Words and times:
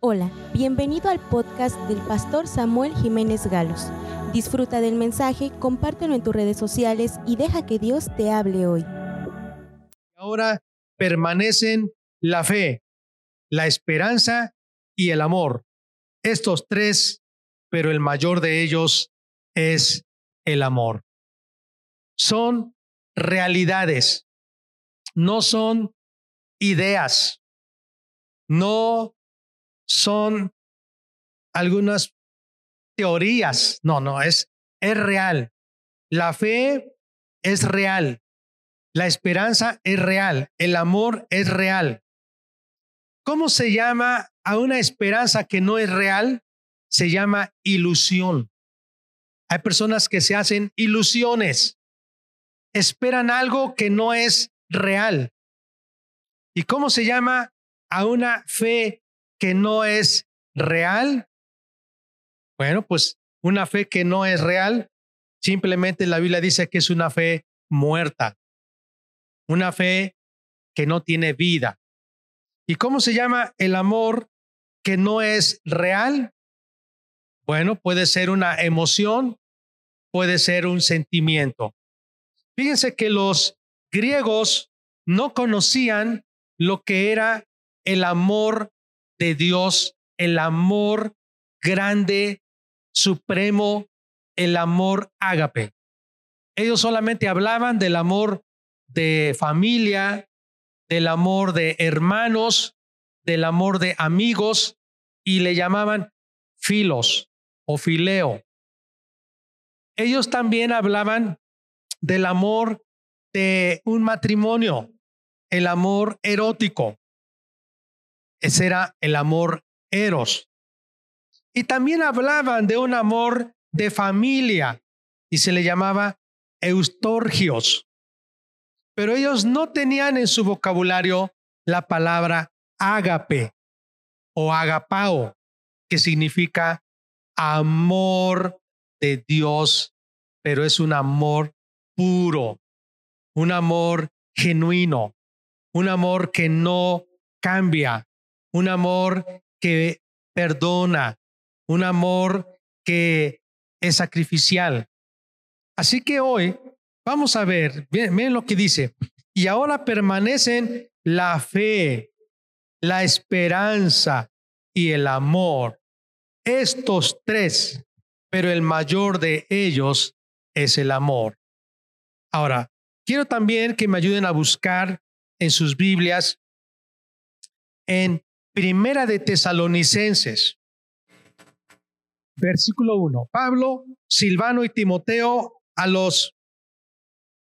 Hola, 0.00 0.30
bienvenido 0.52 1.08
al 1.08 1.18
podcast 1.18 1.74
del 1.88 1.96
pastor 2.06 2.46
Samuel 2.46 2.94
Jiménez 2.96 3.46
Galos. 3.46 3.86
Disfruta 4.34 4.82
del 4.82 4.94
mensaje, 4.94 5.50
compártelo 5.58 6.14
en 6.14 6.22
tus 6.22 6.34
redes 6.34 6.58
sociales 6.58 7.18
y 7.26 7.36
deja 7.36 7.64
que 7.64 7.78
Dios 7.78 8.14
te 8.14 8.30
hable 8.30 8.66
hoy. 8.66 8.84
Ahora 10.14 10.62
permanecen 10.98 11.90
la 12.20 12.44
fe, 12.44 12.82
la 13.50 13.66
esperanza 13.66 14.54
y 14.94 15.10
el 15.10 15.22
amor. 15.22 15.64
Estos 16.22 16.66
tres, 16.68 17.22
pero 17.70 17.90
el 17.90 17.98
mayor 17.98 18.42
de 18.42 18.62
ellos 18.62 19.10
es 19.54 20.04
el 20.44 20.62
amor. 20.62 21.04
Son 22.18 22.76
realidades, 23.14 24.26
no 25.14 25.40
son 25.40 25.94
ideas, 26.60 27.40
no 28.46 29.15
son 29.88 30.52
algunas 31.54 32.14
teorías, 32.96 33.80
no, 33.82 34.00
no, 34.00 34.22
es, 34.22 34.50
es 34.80 34.96
real. 34.96 35.52
La 36.10 36.32
fe 36.32 36.96
es 37.42 37.62
real, 37.62 38.22
la 38.94 39.06
esperanza 39.06 39.80
es 39.84 39.98
real, 39.98 40.50
el 40.58 40.76
amor 40.76 41.26
es 41.30 41.50
real. 41.50 42.02
¿Cómo 43.24 43.48
se 43.48 43.72
llama 43.72 44.30
a 44.44 44.58
una 44.58 44.78
esperanza 44.78 45.44
que 45.44 45.60
no 45.60 45.78
es 45.78 45.90
real? 45.90 46.44
Se 46.88 47.10
llama 47.10 47.52
ilusión. 47.64 48.50
Hay 49.50 49.58
personas 49.58 50.08
que 50.08 50.20
se 50.20 50.34
hacen 50.34 50.72
ilusiones, 50.76 51.78
esperan 52.72 53.30
algo 53.30 53.74
que 53.74 53.90
no 53.90 54.14
es 54.14 54.52
real. 54.70 55.32
¿Y 56.54 56.62
cómo 56.62 56.88
se 56.88 57.04
llama 57.04 57.52
a 57.90 58.06
una 58.06 58.44
fe 58.46 59.02
que 59.38 59.54
no 59.54 59.84
es 59.84 60.26
real? 60.54 61.28
Bueno, 62.58 62.86
pues 62.86 63.18
una 63.42 63.66
fe 63.66 63.88
que 63.88 64.04
no 64.04 64.24
es 64.24 64.40
real, 64.40 64.90
simplemente 65.42 66.06
la 66.06 66.18
Biblia 66.18 66.40
dice 66.40 66.68
que 66.68 66.78
es 66.78 66.90
una 66.90 67.10
fe 67.10 67.44
muerta, 67.70 68.36
una 69.48 69.72
fe 69.72 70.16
que 70.74 70.86
no 70.86 71.02
tiene 71.02 71.32
vida. 71.32 71.78
¿Y 72.66 72.76
cómo 72.76 73.00
se 73.00 73.14
llama 73.14 73.54
el 73.58 73.74
amor 73.74 74.28
que 74.82 74.96
no 74.96 75.22
es 75.22 75.60
real? 75.64 76.32
Bueno, 77.44 77.76
puede 77.76 78.06
ser 78.06 78.30
una 78.30 78.60
emoción, 78.60 79.36
puede 80.10 80.38
ser 80.38 80.66
un 80.66 80.80
sentimiento. 80.80 81.74
Fíjense 82.56 82.96
que 82.96 83.10
los 83.10 83.56
griegos 83.92 84.72
no 85.06 85.32
conocían 85.32 86.24
lo 86.58 86.82
que 86.82 87.12
era 87.12 87.46
el 87.84 88.02
amor 88.02 88.72
de 89.18 89.34
Dios, 89.34 89.96
el 90.18 90.38
amor 90.38 91.14
grande, 91.62 92.42
supremo, 92.94 93.86
el 94.36 94.56
amor 94.56 95.10
ágape. 95.20 95.72
Ellos 96.56 96.80
solamente 96.80 97.28
hablaban 97.28 97.78
del 97.78 97.96
amor 97.96 98.42
de 98.88 99.34
familia, 99.38 100.28
del 100.88 101.06
amor 101.08 101.52
de 101.52 101.76
hermanos, 101.78 102.76
del 103.24 103.44
amor 103.44 103.78
de 103.78 103.94
amigos 103.98 104.78
y 105.24 105.40
le 105.40 105.54
llamaban 105.54 106.12
filos 106.56 107.28
o 107.66 107.76
fileo. 107.76 108.42
Ellos 109.96 110.30
también 110.30 110.72
hablaban 110.72 111.38
del 112.00 112.26
amor 112.26 112.84
de 113.32 113.82
un 113.84 114.02
matrimonio, 114.02 114.90
el 115.50 115.66
amor 115.66 116.18
erótico. 116.22 116.98
Ese 118.40 118.66
era 118.66 118.96
el 119.00 119.16
amor 119.16 119.64
eros. 119.90 120.48
Y 121.54 121.64
también 121.64 122.02
hablaban 122.02 122.66
de 122.66 122.76
un 122.76 122.94
amor 122.94 123.54
de 123.72 123.90
familia 123.90 124.82
y 125.30 125.38
se 125.38 125.52
le 125.52 125.62
llamaba 125.62 126.18
eustorgios. 126.60 127.86
Pero 128.94 129.14
ellos 129.14 129.44
no 129.44 129.70
tenían 129.72 130.16
en 130.16 130.26
su 130.26 130.44
vocabulario 130.44 131.32
la 131.66 131.82
palabra 131.82 132.52
ágape 132.78 133.52
o 134.34 134.52
agapao, 134.52 135.34
que 135.88 135.98
significa 135.98 136.82
amor 137.36 138.58
de 139.00 139.24
Dios, 139.26 139.94
pero 140.42 140.64
es 140.64 140.80
un 140.80 140.92
amor 140.92 141.54
puro, 141.94 142.60
un 143.34 143.52
amor 143.52 144.08
genuino, 144.34 145.14
un 145.74 145.88
amor 145.88 146.30
que 146.32 146.48
no 146.48 147.04
cambia, 147.42 148.06
un 148.52 148.68
amor 148.68 149.42
que 149.60 150.02
perdona, 150.34 151.18
un 151.68 151.82
amor 151.82 152.58
que 152.84 153.40
es 153.82 153.96
sacrificial. 153.96 154.88
Así 155.76 156.00
que 156.02 156.20
hoy 156.20 156.58
vamos 157.04 157.36
a 157.36 157.44
ver, 157.44 157.86
miren, 157.90 158.32
lo 158.32 158.44
que 158.44 158.56
dice, 158.56 158.94
y 159.34 159.46
ahora 159.46 159.84
permanecen 159.84 160.90
la 161.04 161.38
fe, 161.40 162.12
la 162.82 163.04
esperanza 163.04 164.30
y 164.74 164.92
el 164.92 165.06
amor. 165.06 165.80
Estos 166.44 167.20
tres, 167.24 167.84
pero 168.30 168.50
el 168.50 168.62
mayor 168.62 169.18
de 169.18 169.46
ellos 169.50 170.16
es 170.54 170.78
el 170.78 170.90
amor. 170.90 171.38
Ahora, 172.32 172.70
quiero 173.06 173.24
también 173.24 173.74
que 173.76 173.88
me 173.88 173.98
ayuden 173.98 174.24
a 174.24 174.30
buscar 174.30 175.02
en 175.38 175.50
sus 175.50 175.76
Biblias 175.76 176.40
en 177.88 178.25
Primera 178.56 179.04
de 179.04 179.18
Tesalonicenses, 179.18 180.56
versículo 182.36 182.96
1. 182.96 183.28
Pablo, 183.30 183.84
Silvano 184.08 184.64
y 184.64 184.70
Timoteo 184.70 185.60
a 185.76 185.86
los 185.86 186.32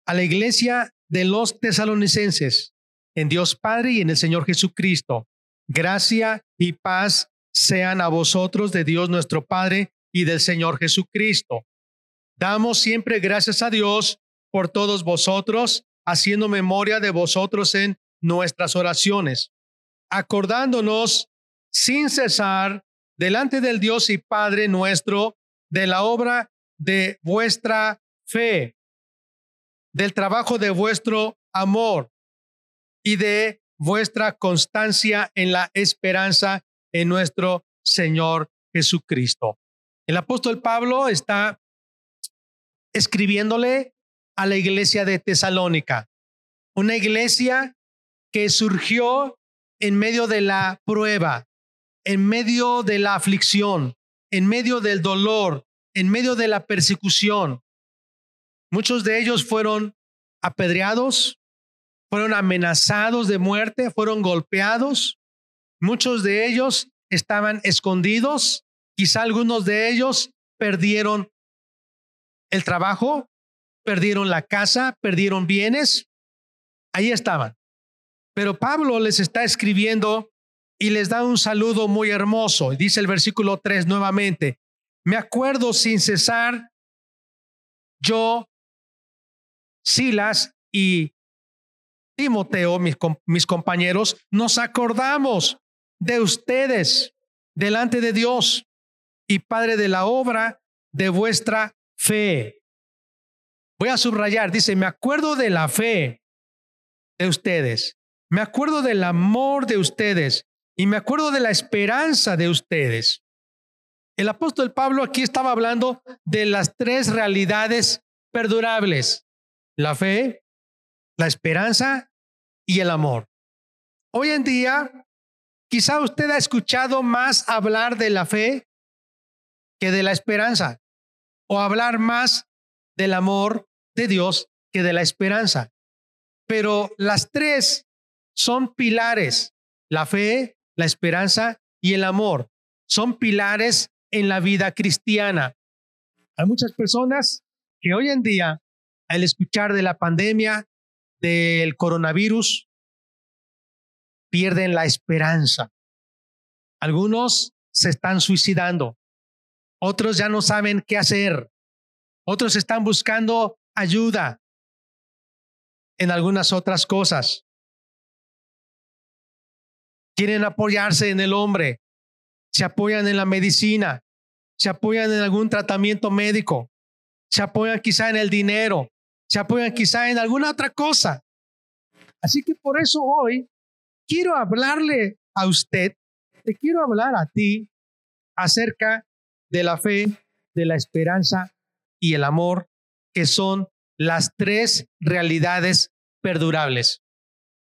a 0.07 0.15
la 0.15 0.23
iglesia 0.23 0.95
de 1.11 1.27
los 1.27 1.61
tesalonicenses, 1.61 2.73
en 3.15 3.29
Dios 3.29 3.55
Padre 3.55 3.93
y 3.93 4.01
en 4.01 4.09
el 4.09 4.17
Señor 4.17 4.47
Jesucristo. 4.47 5.29
Gracia 5.69 6.41
y 6.59 6.73
paz 6.73 7.29
sean 7.53 8.01
a 8.01 8.09
vosotros 8.09 8.73
de 8.73 8.85
Dios 8.85 9.11
nuestro 9.11 9.45
Padre 9.45 9.93
y 10.11 10.25
del 10.25 10.41
Señor 10.41 10.79
Jesucristo. 10.79 11.67
Damos 12.39 12.79
siempre 12.79 13.21
gracias 13.21 13.61
a 13.61 13.69
Dios 13.69 14.21
por 14.51 14.71
todos 14.71 15.05
vosotros, 15.05 15.85
haciendo 16.07 16.49
memoria 16.49 16.99
de 16.99 17.11
vosotros 17.11 17.75
en 17.75 17.99
nuestras 18.23 18.75
oraciones 18.75 19.54
acordándonos 20.15 21.29
sin 21.73 22.09
cesar 22.09 22.85
delante 23.19 23.61
del 23.61 23.81
Dios 23.81 24.11
y 24.11 24.19
Padre 24.19 24.69
nuestro 24.69 25.37
de 25.71 25.89
la 25.89 26.05
obra 26.05 26.53
de 26.79 27.19
vuestra 27.23 28.01
fe, 28.25 28.77
del 29.93 30.15
trabajo 30.15 30.59
de 30.59 30.71
vuestro 30.71 31.37
amor 31.53 32.13
y 33.05 33.17
de 33.17 33.61
vuestra 33.77 34.37
constancia 34.37 35.33
en 35.35 35.51
la 35.51 35.71
esperanza 35.75 36.65
en 36.93 37.09
nuestro 37.09 37.65
Señor 37.85 38.51
Jesucristo. 38.73 39.59
El 40.07 40.17
apóstol 40.17 40.63
Pablo 40.63 41.09
está 41.09 41.61
escribiéndole 42.93 43.95
a 44.37 44.47
la 44.47 44.57
iglesia 44.57 45.05
de 45.05 45.19
Tesalónica, 45.19 46.09
una 46.77 46.95
iglesia 46.95 47.77
que 48.33 48.49
surgió 48.49 49.39
en 49.84 49.99
medio 49.99 50.27
de 50.27 50.41
la 50.41 50.81
prueba, 50.87 51.47
en 52.06 52.27
medio 52.27 52.83
de 52.83 52.99
la 52.99 53.17
aflicción, 53.17 53.95
en 54.33 54.47
medio 54.47 54.81
del 54.81 55.03
dolor, 55.03 55.67
en 55.95 56.09
medio 56.09 56.37
de 56.37 56.49
la 56.49 56.65
persecución. 56.65 57.61
Muchos 58.73 59.05
de 59.05 59.21
ellos 59.21 59.44
fueron 59.44 59.94
apedreados, 60.43 61.39
fueron 62.11 62.33
amenazados 62.33 63.28
de 63.28 63.37
muerte, 63.37 63.91
fueron 63.91 64.23
golpeados. 64.23 65.19
Muchos 65.83 66.23
de 66.23 66.47
ellos 66.47 66.89
estaban 67.11 67.61
escondidos. 67.62 68.64
Quizá 68.97 69.20
algunos 69.20 69.67
de 69.67 69.91
ellos 69.91 70.31
perdieron 70.59 71.31
el 72.50 72.64
trabajo, 72.64 73.29
perdieron 73.85 74.31
la 74.31 74.41
casa, 74.41 74.97
perdieron 75.03 75.47
bienes. 75.47 76.06
Ahí 76.94 77.12
estaban. 77.12 77.55
Pero 78.35 78.59
Pablo 78.59 78.99
les 78.99 79.21
está 79.21 79.45
escribiendo 79.45 80.31
y 80.79 80.91
les 80.91 81.09
da 81.09 81.25
un 81.25 81.39
saludo 81.39 81.89
muy 81.89 82.11
hermoso. 82.11 82.71
Dice 82.73 83.01
el 83.01 83.07
versículo 83.07 83.59
3 83.59 83.87
nuevamente, 83.87 84.59
me 85.07 85.17
acuerdo 85.17 85.73
sin 85.73 86.01
cesar, 86.01 86.71
yo, 88.01 88.49
Silas 89.85 90.53
y 90.73 91.15
Timoteo, 92.17 92.79
mis, 92.79 92.97
mis 93.27 93.47
compañeros, 93.47 94.17
nos 94.31 94.59
acordamos 94.59 95.59
de 96.01 96.21
ustedes 96.21 97.15
delante 97.55 98.01
de 98.01 98.13
Dios 98.13 98.67
y 99.29 99.39
Padre 99.41 99.77
de 99.77 99.89
la 99.89 100.07
obra 100.07 100.61
de 100.93 101.09
vuestra 101.09 101.77
fe. 101.97 102.61
Voy 103.79 103.89
a 103.89 103.97
subrayar, 103.97 104.51
dice, 104.51 104.77
me 104.77 104.87
acuerdo 104.87 105.37
de 105.37 105.51
la 105.51 105.69
fe 105.69 106.23
de 107.19 107.29
ustedes 107.29 107.97
me 108.31 108.41
acuerdo 108.41 108.82
del 108.82 109.05
amor 109.05 109.67
de 109.67 109.79
ustedes 109.79 110.47
y 110.76 110.87
me 110.87 110.97
acuerdo 110.97 111.31
de 111.31 111.41
la 111.41 111.50
esperanza 111.50 112.37
de 112.37 112.49
ustedes. 112.49 113.23
El 114.17 114.29
apóstol 114.29 114.73
Pablo 114.73 115.03
aquí 115.03 115.23
estaba 115.23 115.50
hablando 115.50 116.03
de 116.25 116.47
las 116.47 116.76
tres 116.76 117.12
realidades 117.12 118.03
perdurables, 118.32 119.26
la 119.76 119.94
fe, 119.94 120.44
la 121.19 121.26
esperanza 121.26 122.11
y 122.67 122.81
el 122.81 122.91
amor. 122.91 123.29
Hoy 124.12 124.31
en 124.31 124.44
día, 124.44 125.06
quizá 125.69 126.00
usted 126.00 126.31
ha 126.31 126.37
escuchado 126.37 127.03
más 127.03 127.49
hablar 127.49 127.97
de 127.97 128.11
la 128.11 128.26
fe 128.26 128.69
que 129.81 129.91
de 129.91 130.03
la 130.03 130.12
esperanza, 130.12 130.81
o 131.49 131.61
hablar 131.61 131.99
más 131.99 132.47
del 132.97 133.12
amor 133.12 133.69
de 133.97 134.09
Dios 134.09 134.49
que 134.73 134.82
de 134.82 134.93
la 134.93 135.03
esperanza. 135.03 135.73
Pero 136.47 136.91
las 136.97 137.31
tres 137.31 137.84
son 138.37 138.75
pilares, 138.75 139.55
la 139.91 140.07
fe, 140.07 140.57
la 140.77 140.85
esperanza 140.85 141.61
y 141.81 141.95
el 141.95 142.05
amor. 142.05 142.51
Son 142.87 143.19
pilares 143.19 143.91
en 144.11 144.29
la 144.29 144.41
vida 144.41 144.73
cristiana. 144.73 145.57
Hay 146.37 146.47
muchas 146.47 146.73
personas 146.73 147.45
que 147.81 147.95
hoy 147.95 148.09
en 148.09 148.23
día, 148.23 148.61
al 149.09 149.23
escuchar 149.23 149.73
de 149.73 149.83
la 149.83 149.99
pandemia, 149.99 150.67
del 151.21 151.77
coronavirus, 151.77 152.69
pierden 154.31 154.75
la 154.75 154.85
esperanza. 154.85 155.73
Algunos 156.81 157.55
se 157.73 157.89
están 157.89 158.21
suicidando, 158.21 158.99
otros 159.81 160.17
ya 160.17 160.29
no 160.29 160.43
saben 160.43 160.83
qué 160.87 160.99
hacer, 160.99 161.51
otros 162.27 162.57
están 162.57 162.85
buscando 162.85 163.59
ayuda 163.75 164.41
en 165.99 166.11
algunas 166.11 166.53
otras 166.53 166.87
cosas. 166.87 167.44
Quieren 170.16 170.44
apoyarse 170.44 171.11
en 171.11 171.20
el 171.20 171.32
hombre, 171.32 171.81
se 172.52 172.64
apoyan 172.64 173.08
en 173.08 173.16
la 173.16 173.25
medicina, 173.25 174.00
se 174.58 174.69
apoyan 174.69 175.12
en 175.12 175.20
algún 175.20 175.50
tratamiento 175.50 176.11
médico, 176.11 176.70
se 177.31 177.43
apoyan 177.43 177.81
quizá 177.81 178.11
en 178.11 178.16
el 178.16 178.31
dinero, 178.31 178.88
se 179.28 179.40
apoyan 179.40 179.72
quizá 179.72 180.11
en 180.11 180.19
alguna 180.19 180.50
otra 180.50 180.70
cosa. 180.70 181.22
Así 182.22 182.43
que 182.43 182.55
por 182.55 182.81
eso 182.81 183.02
hoy 183.02 183.49
quiero 184.06 184.37
hablarle 184.37 185.19
a 185.34 185.46
usted, 185.46 185.94
te 186.44 186.55
quiero 186.55 186.82
hablar 186.84 187.14
a 187.16 187.26
ti 187.26 187.69
acerca 188.37 189.05
de 189.50 189.64
la 189.64 189.78
fe, 189.78 190.06
de 190.55 190.66
la 190.66 190.76
esperanza 190.76 191.52
y 192.00 192.14
el 192.14 192.25
amor, 192.25 192.69
que 193.14 193.26
son 193.26 193.69
las 193.99 194.31
tres 194.37 194.87
realidades 195.00 195.90
perdurables. 196.22 197.04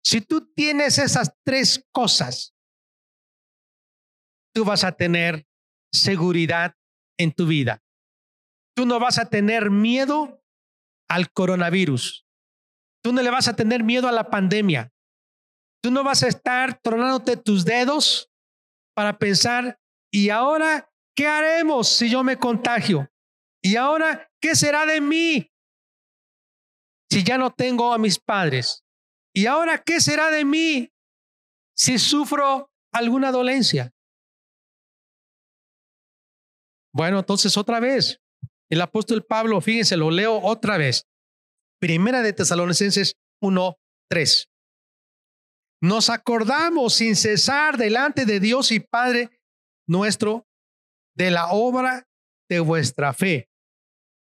Si 0.04 0.22
tú 0.22 0.52
tienes 0.54 0.98
esas 0.98 1.34
tres 1.46 1.86
cosas, 1.92 2.54
tú 4.54 4.66
vas 4.66 4.84
a 4.84 4.92
tener 4.92 5.48
seguridad 5.92 6.76
en 7.18 7.32
tu 7.32 7.48
vida. 7.48 7.82
Tú 8.76 8.86
no 8.86 9.00
vas 9.00 9.18
a 9.18 9.30
tener 9.30 9.72
miedo 9.72 10.44
al 11.08 11.32
coronavirus. 11.32 12.26
Tú 13.04 13.14
no 13.14 13.22
le 13.22 13.30
vas 13.30 13.48
a 13.48 13.56
tener 13.56 13.84
miedo 13.84 14.08
a 14.08 14.12
la 14.12 14.30
pandemia. 14.30 14.92
Tú 15.82 15.92
no 15.92 16.04
vas 16.04 16.24
a 16.24 16.28
estar 16.28 16.80
tronándote 16.82 17.38
tus 17.38 17.66
dedos 17.66 18.30
para 18.96 19.18
pensar, 19.18 19.80
¿y 20.12 20.30
ahora 20.30 20.90
qué 21.16 21.28
haremos 21.28 21.90
si 21.90 22.10
yo 22.10 22.24
me 22.24 22.38
contagio? 22.38 23.10
¿Y 23.62 23.76
ahora 23.76 24.30
qué 24.42 24.56
será 24.56 24.86
de 24.86 25.02
mí 25.02 25.52
si 27.12 27.24
ya 27.24 27.38
no 27.38 27.52
tengo 27.52 27.94
a 27.94 27.98
mis 27.98 28.20
padres? 28.20 28.83
¿Y 29.36 29.48
ahora 29.48 29.82
qué 29.84 30.00
será 30.00 30.30
de 30.30 30.46
mí 30.46 30.94
si 31.76 31.98
sufro 31.98 32.70
alguna 32.94 33.32
dolencia? 33.32 33.92
Bueno, 36.94 37.20
entonces 37.20 37.58
otra 37.58 37.80
vez, 37.80 38.22
el 38.70 38.82
apóstol 38.82 39.26
Pablo, 39.26 39.60
fíjense, 39.60 39.98
lo 39.98 40.12
leo 40.12 40.40
otra 40.40 40.78
vez. 40.78 41.08
Primera 41.80 42.22
de 42.22 42.34
Tesalonicenses 42.34 43.16
1, 43.42 43.76
3. 44.10 44.50
Nos 45.82 46.10
acordamos 46.12 46.94
sin 46.94 47.16
cesar 47.16 47.78
delante 47.78 48.26
de 48.26 48.40
Dios 48.40 48.72
y 48.72 48.80
Padre 48.80 49.42
nuestro 49.88 50.48
de 51.16 51.32
la 51.32 51.52
obra 51.52 52.08
de 52.48 52.60
vuestra 52.60 53.14
fe, 53.14 53.50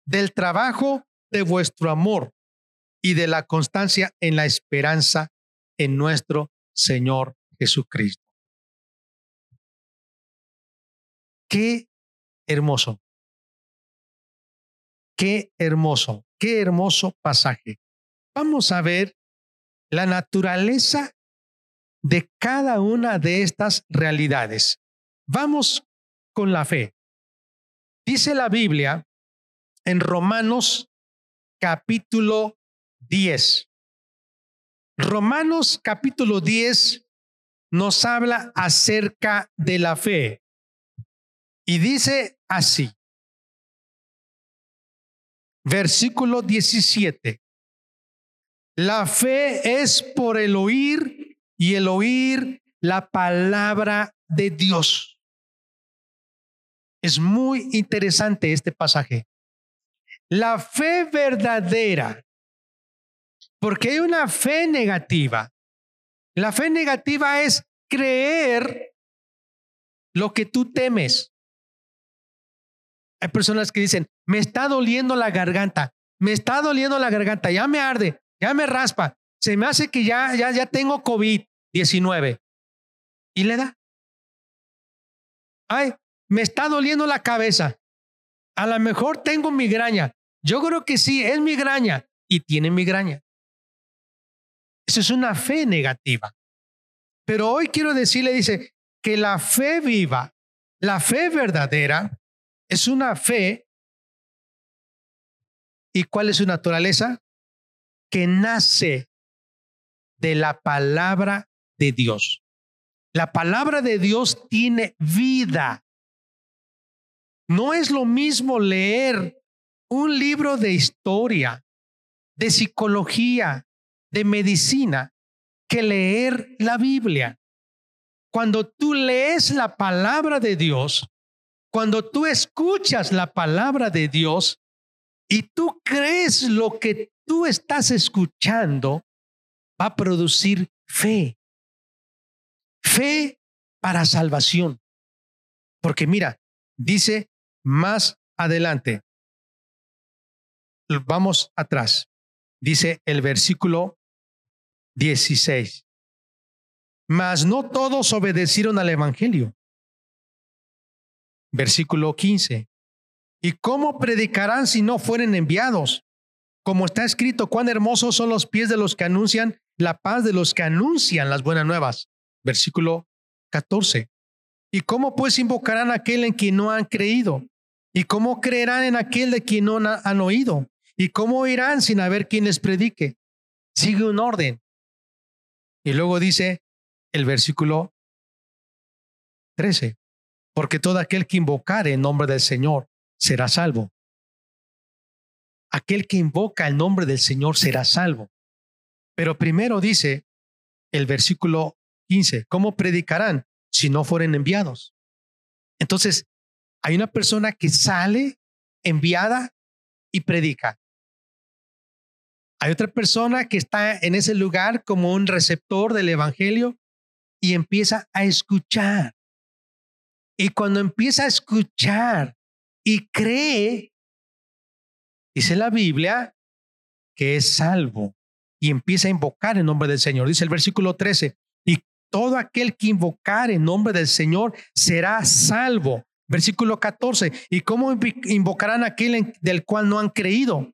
del 0.07 0.35
trabajo 0.35 1.03
de 1.33 1.43
vuestro 1.43 1.91
amor 1.91 2.35
y 3.03 3.15
de 3.15 3.27
la 3.27 3.47
constancia 3.47 4.15
en 4.21 4.37
la 4.37 4.47
esperanza 4.47 5.29
en 5.79 5.97
nuestro 5.97 6.51
Señor 6.75 7.37
Jesucristo. 7.59 8.23
Qué 11.49 11.89
hermoso. 12.47 13.01
Qué 15.17 15.53
hermoso, 15.59 16.25
qué 16.39 16.61
hermoso 16.61 17.15
pasaje. 17.23 17.79
Vamos 18.35 18.73
a 18.73 18.81
ver 18.81 19.17
la 19.91 20.07
naturaleza 20.07 21.13
de 22.03 22.31
cada 22.41 22.81
una 22.81 23.19
de 23.19 23.43
estas 23.43 23.85
realidades. 23.91 24.81
Vamos 25.29 25.85
con 26.33 26.53
la 26.53 26.65
fe. 26.65 26.95
Dice 28.07 28.35
la 28.35 28.49
Biblia 28.49 29.07
en 29.85 30.01
Romanos 30.01 30.89
capítulo 31.61 32.60
10. 33.11 33.69
Romanos 34.97 35.81
capítulo 35.83 36.41
10 36.41 37.05
nos 37.73 38.05
habla 38.05 38.53
acerca 38.55 39.51
de 39.57 39.81
la 39.81 39.97
fe 39.97 40.43
y 41.67 41.79
dice 41.79 42.39
así. 42.49 42.93
Versículo 45.65 46.41
17. 46.43 47.41
La 48.77 49.07
fe 49.07 49.83
es 49.83 50.03
por 50.03 50.39
el 50.39 50.55
oír 50.55 51.37
y 51.59 51.75
el 51.75 51.89
oír 51.89 52.63
la 52.81 53.11
palabra 53.11 54.15
de 54.29 54.51
Dios. 54.51 55.19
Es 57.03 57.19
muy 57.19 57.69
interesante 57.73 58.53
este 58.53 58.71
pasaje. 58.71 59.27
La 60.29 60.61
fe 60.61 61.05
verdadera 61.05 62.25
porque 63.61 63.91
hay 63.91 63.99
una 63.99 64.27
fe 64.27 64.67
negativa. 64.67 65.51
La 66.37 66.53
fe 66.53 66.71
negativa 66.71 67.43
es 67.43 67.63
creer 67.89 68.95
lo 70.15 70.33
que 70.33 70.47
tú 70.47 70.73
temes. 70.73 71.33
Hay 73.21 73.29
personas 73.29 73.71
que 73.71 73.81
dicen, 73.81 74.07
me 74.27 74.39
está 74.39 74.69
doliendo 74.69 75.15
la 75.15 75.31
garganta, 75.31 75.93
me 76.21 76.33
está 76.33 76.63
doliendo 76.63 76.99
la 76.99 77.11
garganta, 77.11 77.51
ya 77.51 77.69
me 77.69 77.79
arde, 77.79 78.19
ya 78.41 78.55
me 78.55 78.67
raspa, 78.67 79.15
se 79.43 79.57
me 79.57 79.67
hace 79.67 79.89
que 79.89 80.05
ya, 80.05 80.35
ya, 80.35 80.51
ya 80.51 80.67
tengo 80.67 81.03
COVID-19. 81.05 82.39
Y 83.37 83.45
le 83.45 83.57
da. 83.57 83.75
Ay, 85.69 85.93
me 86.29 86.43
está 86.43 86.69
doliendo 86.69 87.07
la 87.07 87.23
cabeza. 87.23 87.79
A 88.57 88.67
lo 88.67 88.79
mejor 88.81 89.23
tengo 89.23 89.51
migraña. 89.51 90.13
Yo 90.43 90.63
creo 90.63 90.85
que 90.85 90.97
sí, 90.97 91.23
es 91.23 91.41
migraña 91.41 92.07
y 92.29 92.41
tiene 92.41 92.71
migraña. 92.71 93.23
Eso 94.91 94.99
es 94.99 95.11
una 95.11 95.37
fe 95.37 95.67
negativa. 95.67 96.35
Pero 97.25 97.49
hoy 97.49 97.69
quiero 97.69 97.95
decirle, 97.95 98.33
dice, 98.33 98.75
que 99.05 99.17
la 99.17 99.39
fe 99.39 99.79
viva, 99.79 100.35
la 100.81 100.99
fe 100.99 101.29
verdadera, 101.29 102.21
es 102.69 102.89
una 102.89 103.15
fe. 103.15 103.69
¿Y 105.95 106.03
cuál 106.03 106.31
es 106.31 106.39
su 106.39 106.45
naturaleza? 106.45 107.23
Que 108.11 108.27
nace 108.27 109.09
de 110.19 110.35
la 110.35 110.61
palabra 110.61 111.49
de 111.79 111.93
Dios. 111.93 112.43
La 113.15 113.31
palabra 113.31 113.83
de 113.83 114.01
Dios 114.01 114.49
tiene 114.49 114.97
vida. 114.99 115.85
No 117.49 117.75
es 117.75 117.93
lo 117.93 118.05
mismo 118.05 118.59
leer 118.59 119.41
un 119.89 120.19
libro 120.19 120.57
de 120.57 120.73
historia, 120.73 121.65
de 122.37 122.51
psicología, 122.51 123.69
de 124.11 124.25
medicina 124.25 125.13
que 125.69 125.83
leer 125.83 126.57
la 126.59 126.77
Biblia. 126.77 127.39
Cuando 128.33 128.69
tú 128.69 128.95
lees 128.95 129.51
la 129.51 129.77
palabra 129.77 130.41
de 130.41 130.57
Dios, 130.57 131.09
cuando 131.73 132.09
tú 132.09 132.27
escuchas 132.27 133.13
la 133.13 133.33
palabra 133.33 133.91
de 133.91 134.09
Dios 134.09 134.61
y 135.29 135.43
tú 135.43 135.81
crees 135.85 136.43
lo 136.43 136.79
que 136.81 137.13
tú 137.25 137.47
estás 137.47 137.93
escuchando, 137.93 139.03
va 139.81 139.87
a 139.87 139.97
producir 139.97 140.69
fe. 140.89 141.39
Fe 142.83 143.39
para 143.81 144.05
salvación. 144.05 144.81
Porque 145.81 146.07
mira, 146.07 146.41
dice 146.77 147.31
más 147.65 148.19
adelante, 148.37 149.03
vamos 151.07 151.53
atrás, 151.55 152.09
dice 152.61 153.01
el 153.07 153.23
versículo 153.23 154.00
16. 154.97 155.87
mas 157.09 157.45
no 157.45 157.69
todos 157.69 158.13
obedecieron 158.13 158.79
al 158.79 158.89
Evangelio. 158.89 159.53
Versículo 161.53 162.15
15. 162.15 162.69
¿Y 163.43 163.53
cómo 163.53 163.99
predicarán 163.99 164.67
si 164.67 164.81
no 164.83 164.99
fueren 164.99 165.35
enviados? 165.35 166.05
Como 166.63 166.85
está 166.85 167.05
escrito, 167.05 167.49
cuán 167.49 167.69
hermosos 167.69 168.15
son 168.15 168.29
los 168.29 168.47
pies 168.47 168.69
de 168.69 168.77
los 168.77 168.95
que 168.95 169.05
anuncian 169.05 169.59
la 169.77 169.99
paz 169.99 170.23
de 170.25 170.33
los 170.33 170.55
que 170.55 170.63
anuncian 170.63 171.31
las 171.31 171.43
buenas 171.43 171.67
nuevas. 171.67 172.09
Versículo 172.45 173.09
14. 173.51 174.09
¿Y 174.73 174.83
cómo 174.83 175.17
pues 175.17 175.39
invocarán 175.39 175.91
a 175.91 175.95
aquel 175.95 176.23
en 176.23 176.33
quien 176.33 176.57
no 176.57 176.71
han 176.71 176.85
creído? 176.85 177.45
¿Y 177.93 178.05
cómo 178.05 178.41
creerán 178.41 178.85
en 178.85 178.95
aquel 178.95 179.33
de 179.33 179.43
quien 179.43 179.65
no 179.65 179.79
han 179.79 180.21
oído? 180.21 180.69
¿Y 180.97 181.09
cómo 181.09 181.45
irán 181.47 181.83
sin 181.83 181.99
haber 181.99 182.29
quien 182.29 182.45
les 182.45 182.61
predique? 182.61 183.17
Sigue 183.75 184.05
un 184.05 184.21
orden. 184.21 184.61
Y 185.85 185.93
luego 185.93 186.21
dice 186.21 186.63
el 187.13 187.25
versículo 187.25 187.95
13, 189.57 189.97
porque 190.55 190.79
todo 190.79 190.99
aquel 190.99 191.27
que 191.27 191.37
invocare 191.37 191.93
en 191.93 192.03
nombre 192.03 192.27
del 192.27 192.41
Señor 192.41 192.89
será 193.19 193.49
salvo. 193.49 193.91
Aquel 195.71 196.07
que 196.07 196.17
invoca 196.17 196.67
el 196.67 196.77
nombre 196.77 197.07
del 197.07 197.19
Señor 197.19 197.57
será 197.57 197.85
salvo. 197.85 198.31
Pero 199.15 199.39
primero 199.39 199.81
dice 199.81 200.25
el 200.93 201.07
versículo 201.07 201.77
15, 202.09 202.47
¿cómo 202.47 202.77
predicarán 202.77 203.47
si 203.71 203.91
no 203.91 204.03
fueren 204.03 204.35
enviados? 204.35 204.95
Entonces, 205.79 206.27
hay 206.83 206.97
una 206.97 207.07
persona 207.07 207.53
que 207.53 207.69
sale 207.69 208.39
enviada 208.83 209.55
y 210.13 210.23
predica. 210.23 210.80
Hay 212.63 212.73
otra 212.73 212.89
persona 212.89 213.49
que 213.49 213.57
está 213.57 213.97
en 213.97 214.15
ese 214.15 214.35
lugar 214.35 214.85
como 214.85 215.15
un 215.15 215.27
receptor 215.27 215.95
del 215.95 216.11
Evangelio 216.11 216.79
y 217.43 217.55
empieza 217.55 218.09
a 218.13 218.25
escuchar. 218.25 219.15
Y 220.39 220.51
cuando 220.51 220.81
empieza 220.81 221.25
a 221.25 221.29
escuchar 221.29 222.37
y 222.85 223.09
cree, 223.09 223.93
dice 225.35 225.57
la 225.57 225.71
Biblia, 225.71 226.35
que 227.17 227.37
es 227.37 227.55
salvo 227.55 228.15
y 228.61 228.71
empieza 228.71 229.09
a 229.09 229.11
invocar 229.11 229.57
en 229.57 229.67
nombre 229.67 229.89
del 229.89 229.99
Señor. 229.99 230.29
Dice 230.29 230.45
el 230.45 230.51
versículo 230.51 230.97
13, 230.97 231.37
y 231.67 231.79
todo 232.11 232.37
aquel 232.37 232.77
que 232.77 232.89
invocar 232.89 233.51
en 233.51 233.65
nombre 233.65 233.95
del 233.95 234.07
Señor 234.07 234.55
será 234.75 235.25
salvo. 235.25 236.05
Versículo 236.29 236.79
14, 236.79 237.33
¿y 237.49 237.63
cómo 237.63 237.99
invocarán 238.25 238.85
aquel 238.85 239.33
del 239.41 239.65
cual 239.65 239.89
no 239.89 239.99
han 239.99 240.11
creído? 240.11 240.73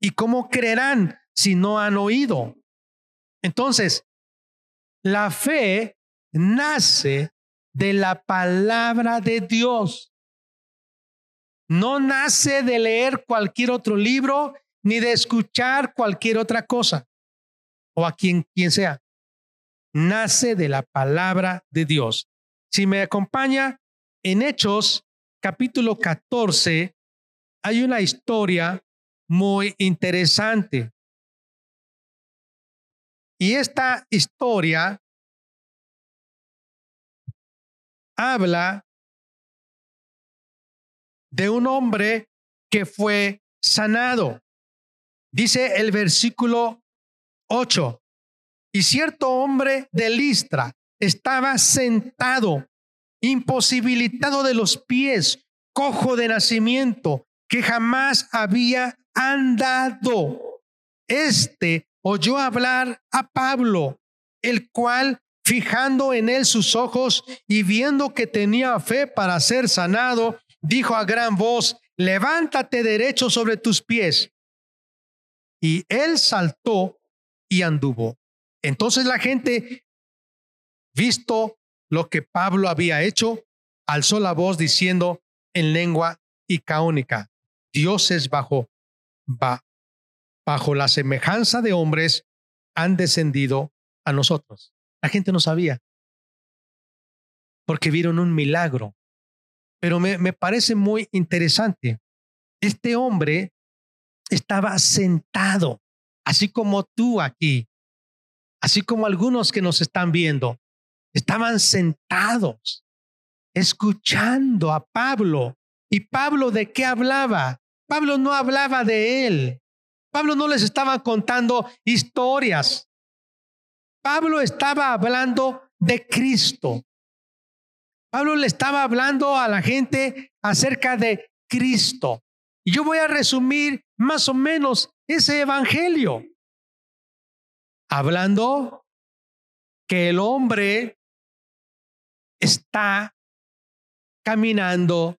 ¿Y 0.00 0.10
cómo 0.10 0.48
creerán 0.48 1.18
si 1.34 1.54
no 1.54 1.78
han 1.78 1.96
oído? 1.96 2.56
Entonces, 3.42 4.04
la 5.04 5.30
fe 5.30 5.96
nace 6.32 7.30
de 7.74 7.92
la 7.92 8.22
palabra 8.22 9.20
de 9.20 9.40
Dios. 9.40 10.12
No 11.68 12.00
nace 12.00 12.62
de 12.62 12.78
leer 12.78 13.24
cualquier 13.26 13.70
otro 13.70 13.96
libro 13.96 14.54
ni 14.84 15.00
de 15.00 15.12
escuchar 15.12 15.94
cualquier 15.94 16.38
otra 16.38 16.66
cosa 16.66 17.08
o 17.96 18.06
a 18.06 18.12
quien, 18.12 18.44
quien 18.54 18.70
sea. 18.70 19.00
Nace 19.94 20.54
de 20.54 20.68
la 20.68 20.82
palabra 20.82 21.64
de 21.70 21.84
Dios. 21.84 22.28
Si 22.70 22.86
me 22.86 23.02
acompaña 23.02 23.80
en 24.22 24.42
Hechos 24.42 25.04
capítulo 25.42 25.98
14, 25.98 26.94
hay 27.62 27.82
una 27.82 28.00
historia 28.00 28.82
muy 29.28 29.74
interesante. 29.78 30.92
Y 33.42 33.54
esta 33.56 34.06
historia 34.08 35.02
habla 38.16 38.86
de 41.28 41.50
un 41.50 41.66
hombre 41.66 42.28
que 42.70 42.86
fue 42.86 43.42
sanado. 43.60 44.40
Dice 45.32 45.80
el 45.80 45.90
versículo 45.90 46.84
8. 47.50 48.00
Y 48.72 48.84
cierto 48.84 49.30
hombre 49.30 49.88
de 49.90 50.10
Listra 50.10 50.70
estaba 51.00 51.58
sentado, 51.58 52.68
imposibilitado 53.20 54.44
de 54.44 54.54
los 54.54 54.76
pies, 54.84 55.44
cojo 55.74 56.14
de 56.14 56.28
nacimiento, 56.28 57.26
que 57.48 57.60
jamás 57.60 58.28
había 58.30 58.96
andado. 59.16 60.62
Este 61.08 61.88
oyó 62.02 62.38
hablar 62.38 63.02
a 63.10 63.28
Pablo, 63.28 64.00
el 64.42 64.70
cual, 64.70 65.20
fijando 65.44 66.12
en 66.12 66.28
él 66.28 66.44
sus 66.44 66.76
ojos 66.76 67.24
y 67.46 67.62
viendo 67.62 68.14
que 68.14 68.26
tenía 68.26 68.78
fe 68.80 69.06
para 69.06 69.38
ser 69.40 69.68
sanado, 69.68 70.38
dijo 70.60 70.94
a 70.94 71.04
gran 71.04 71.36
voz, 71.36 71.76
levántate 71.96 72.82
derecho 72.82 73.30
sobre 73.30 73.56
tus 73.56 73.82
pies. 73.82 74.30
Y 75.60 75.84
él 75.88 76.18
saltó 76.18 77.00
y 77.48 77.62
anduvo. 77.62 78.18
Entonces 78.62 79.04
la 79.04 79.18
gente, 79.18 79.84
visto 80.94 81.58
lo 81.90 82.08
que 82.08 82.22
Pablo 82.22 82.68
había 82.68 83.02
hecho, 83.02 83.44
alzó 83.86 84.18
la 84.18 84.32
voz 84.32 84.58
diciendo 84.58 85.22
en 85.54 85.72
lengua 85.72 86.20
icaónica, 86.48 87.30
dioses 87.72 88.28
bajo, 88.28 88.68
bajo 90.46 90.74
la 90.74 90.88
semejanza 90.88 91.62
de 91.62 91.72
hombres 91.72 92.26
han 92.76 92.96
descendido 92.96 93.72
a 94.04 94.12
nosotros. 94.12 94.72
La 95.02 95.08
gente 95.08 95.32
no 95.32 95.40
sabía, 95.40 95.78
porque 97.66 97.90
vieron 97.90 98.18
un 98.18 98.34
milagro. 98.34 98.94
Pero 99.80 99.98
me, 99.98 100.16
me 100.18 100.32
parece 100.32 100.74
muy 100.74 101.08
interesante. 101.10 101.98
Este 102.60 102.94
hombre 102.94 103.52
estaba 104.30 104.78
sentado 104.78 105.82
así 106.24 106.48
como 106.48 106.84
tú 106.84 107.20
aquí, 107.20 107.68
así 108.62 108.82
como 108.82 109.06
algunos 109.06 109.52
que 109.52 109.62
nos 109.62 109.80
están 109.80 110.12
viendo, 110.12 110.58
estaban 111.14 111.60
sentados 111.60 112.84
escuchando 113.54 114.72
a 114.72 114.86
Pablo. 114.86 115.56
¿Y 115.90 116.00
Pablo 116.00 116.50
de 116.50 116.72
qué 116.72 116.86
hablaba? 116.86 117.60
Pablo 117.86 118.16
no 118.16 118.32
hablaba 118.32 118.84
de 118.84 119.26
él. 119.26 119.61
Pablo 120.12 120.36
no 120.36 120.46
les 120.46 120.62
estaba 120.62 121.02
contando 121.02 121.68
historias. 121.84 122.88
Pablo 124.02 124.40
estaba 124.40 124.92
hablando 124.92 125.70
de 125.78 126.06
Cristo. 126.06 126.82
Pablo 128.12 128.36
le 128.36 128.46
estaba 128.46 128.82
hablando 128.82 129.36
a 129.36 129.48
la 129.48 129.62
gente 129.62 130.32
acerca 130.42 130.98
de 130.98 131.30
Cristo. 131.48 132.22
Y 132.64 132.72
yo 132.72 132.84
voy 132.84 132.98
a 132.98 133.08
resumir 133.08 133.84
más 133.98 134.28
o 134.28 134.34
menos 134.34 134.90
ese 135.08 135.40
evangelio. 135.40 136.22
Hablando 137.90 138.84
que 139.88 140.10
el 140.10 140.18
hombre 140.18 140.98
está 142.38 143.14
caminando 144.24 145.16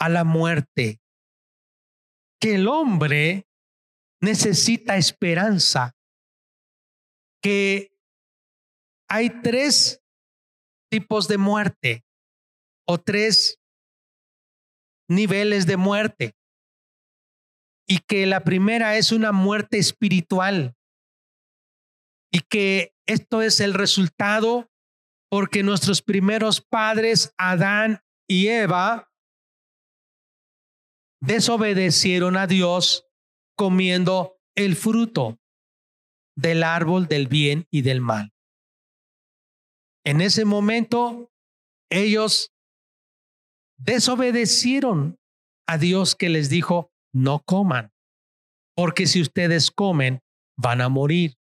a 0.00 0.08
la 0.08 0.22
muerte, 0.22 1.00
que 2.40 2.54
el 2.54 2.68
hombre 2.68 3.47
necesita 4.20 4.96
esperanza, 4.96 5.94
que 7.42 7.92
hay 9.08 9.30
tres 9.42 10.02
tipos 10.90 11.28
de 11.28 11.38
muerte 11.38 12.04
o 12.86 12.98
tres 12.98 13.60
niveles 15.08 15.66
de 15.66 15.76
muerte. 15.76 16.34
Y 17.90 18.00
que 18.00 18.26
la 18.26 18.44
primera 18.44 18.96
es 18.98 19.12
una 19.12 19.32
muerte 19.32 19.78
espiritual. 19.78 20.76
Y 22.30 22.40
que 22.40 22.94
esto 23.06 23.40
es 23.40 23.60
el 23.60 23.72
resultado 23.72 24.70
porque 25.30 25.62
nuestros 25.62 26.02
primeros 26.02 26.60
padres, 26.60 27.32
Adán 27.38 28.02
y 28.28 28.48
Eva, 28.48 29.10
desobedecieron 31.20 32.36
a 32.36 32.46
Dios 32.46 33.07
comiendo 33.58 34.38
el 34.56 34.76
fruto 34.76 35.38
del 36.36 36.62
árbol 36.62 37.08
del 37.08 37.26
bien 37.26 37.66
y 37.70 37.82
del 37.82 38.00
mal. 38.00 38.32
En 40.06 40.20
ese 40.20 40.44
momento, 40.44 41.32
ellos 41.90 42.52
desobedecieron 43.76 45.18
a 45.66 45.76
Dios 45.76 46.14
que 46.14 46.28
les 46.28 46.48
dijo, 46.48 46.92
no 47.12 47.42
coman, 47.44 47.92
porque 48.76 49.06
si 49.06 49.20
ustedes 49.20 49.72
comen, 49.72 50.20
van 50.56 50.80
a 50.80 50.88
morir. 50.88 51.36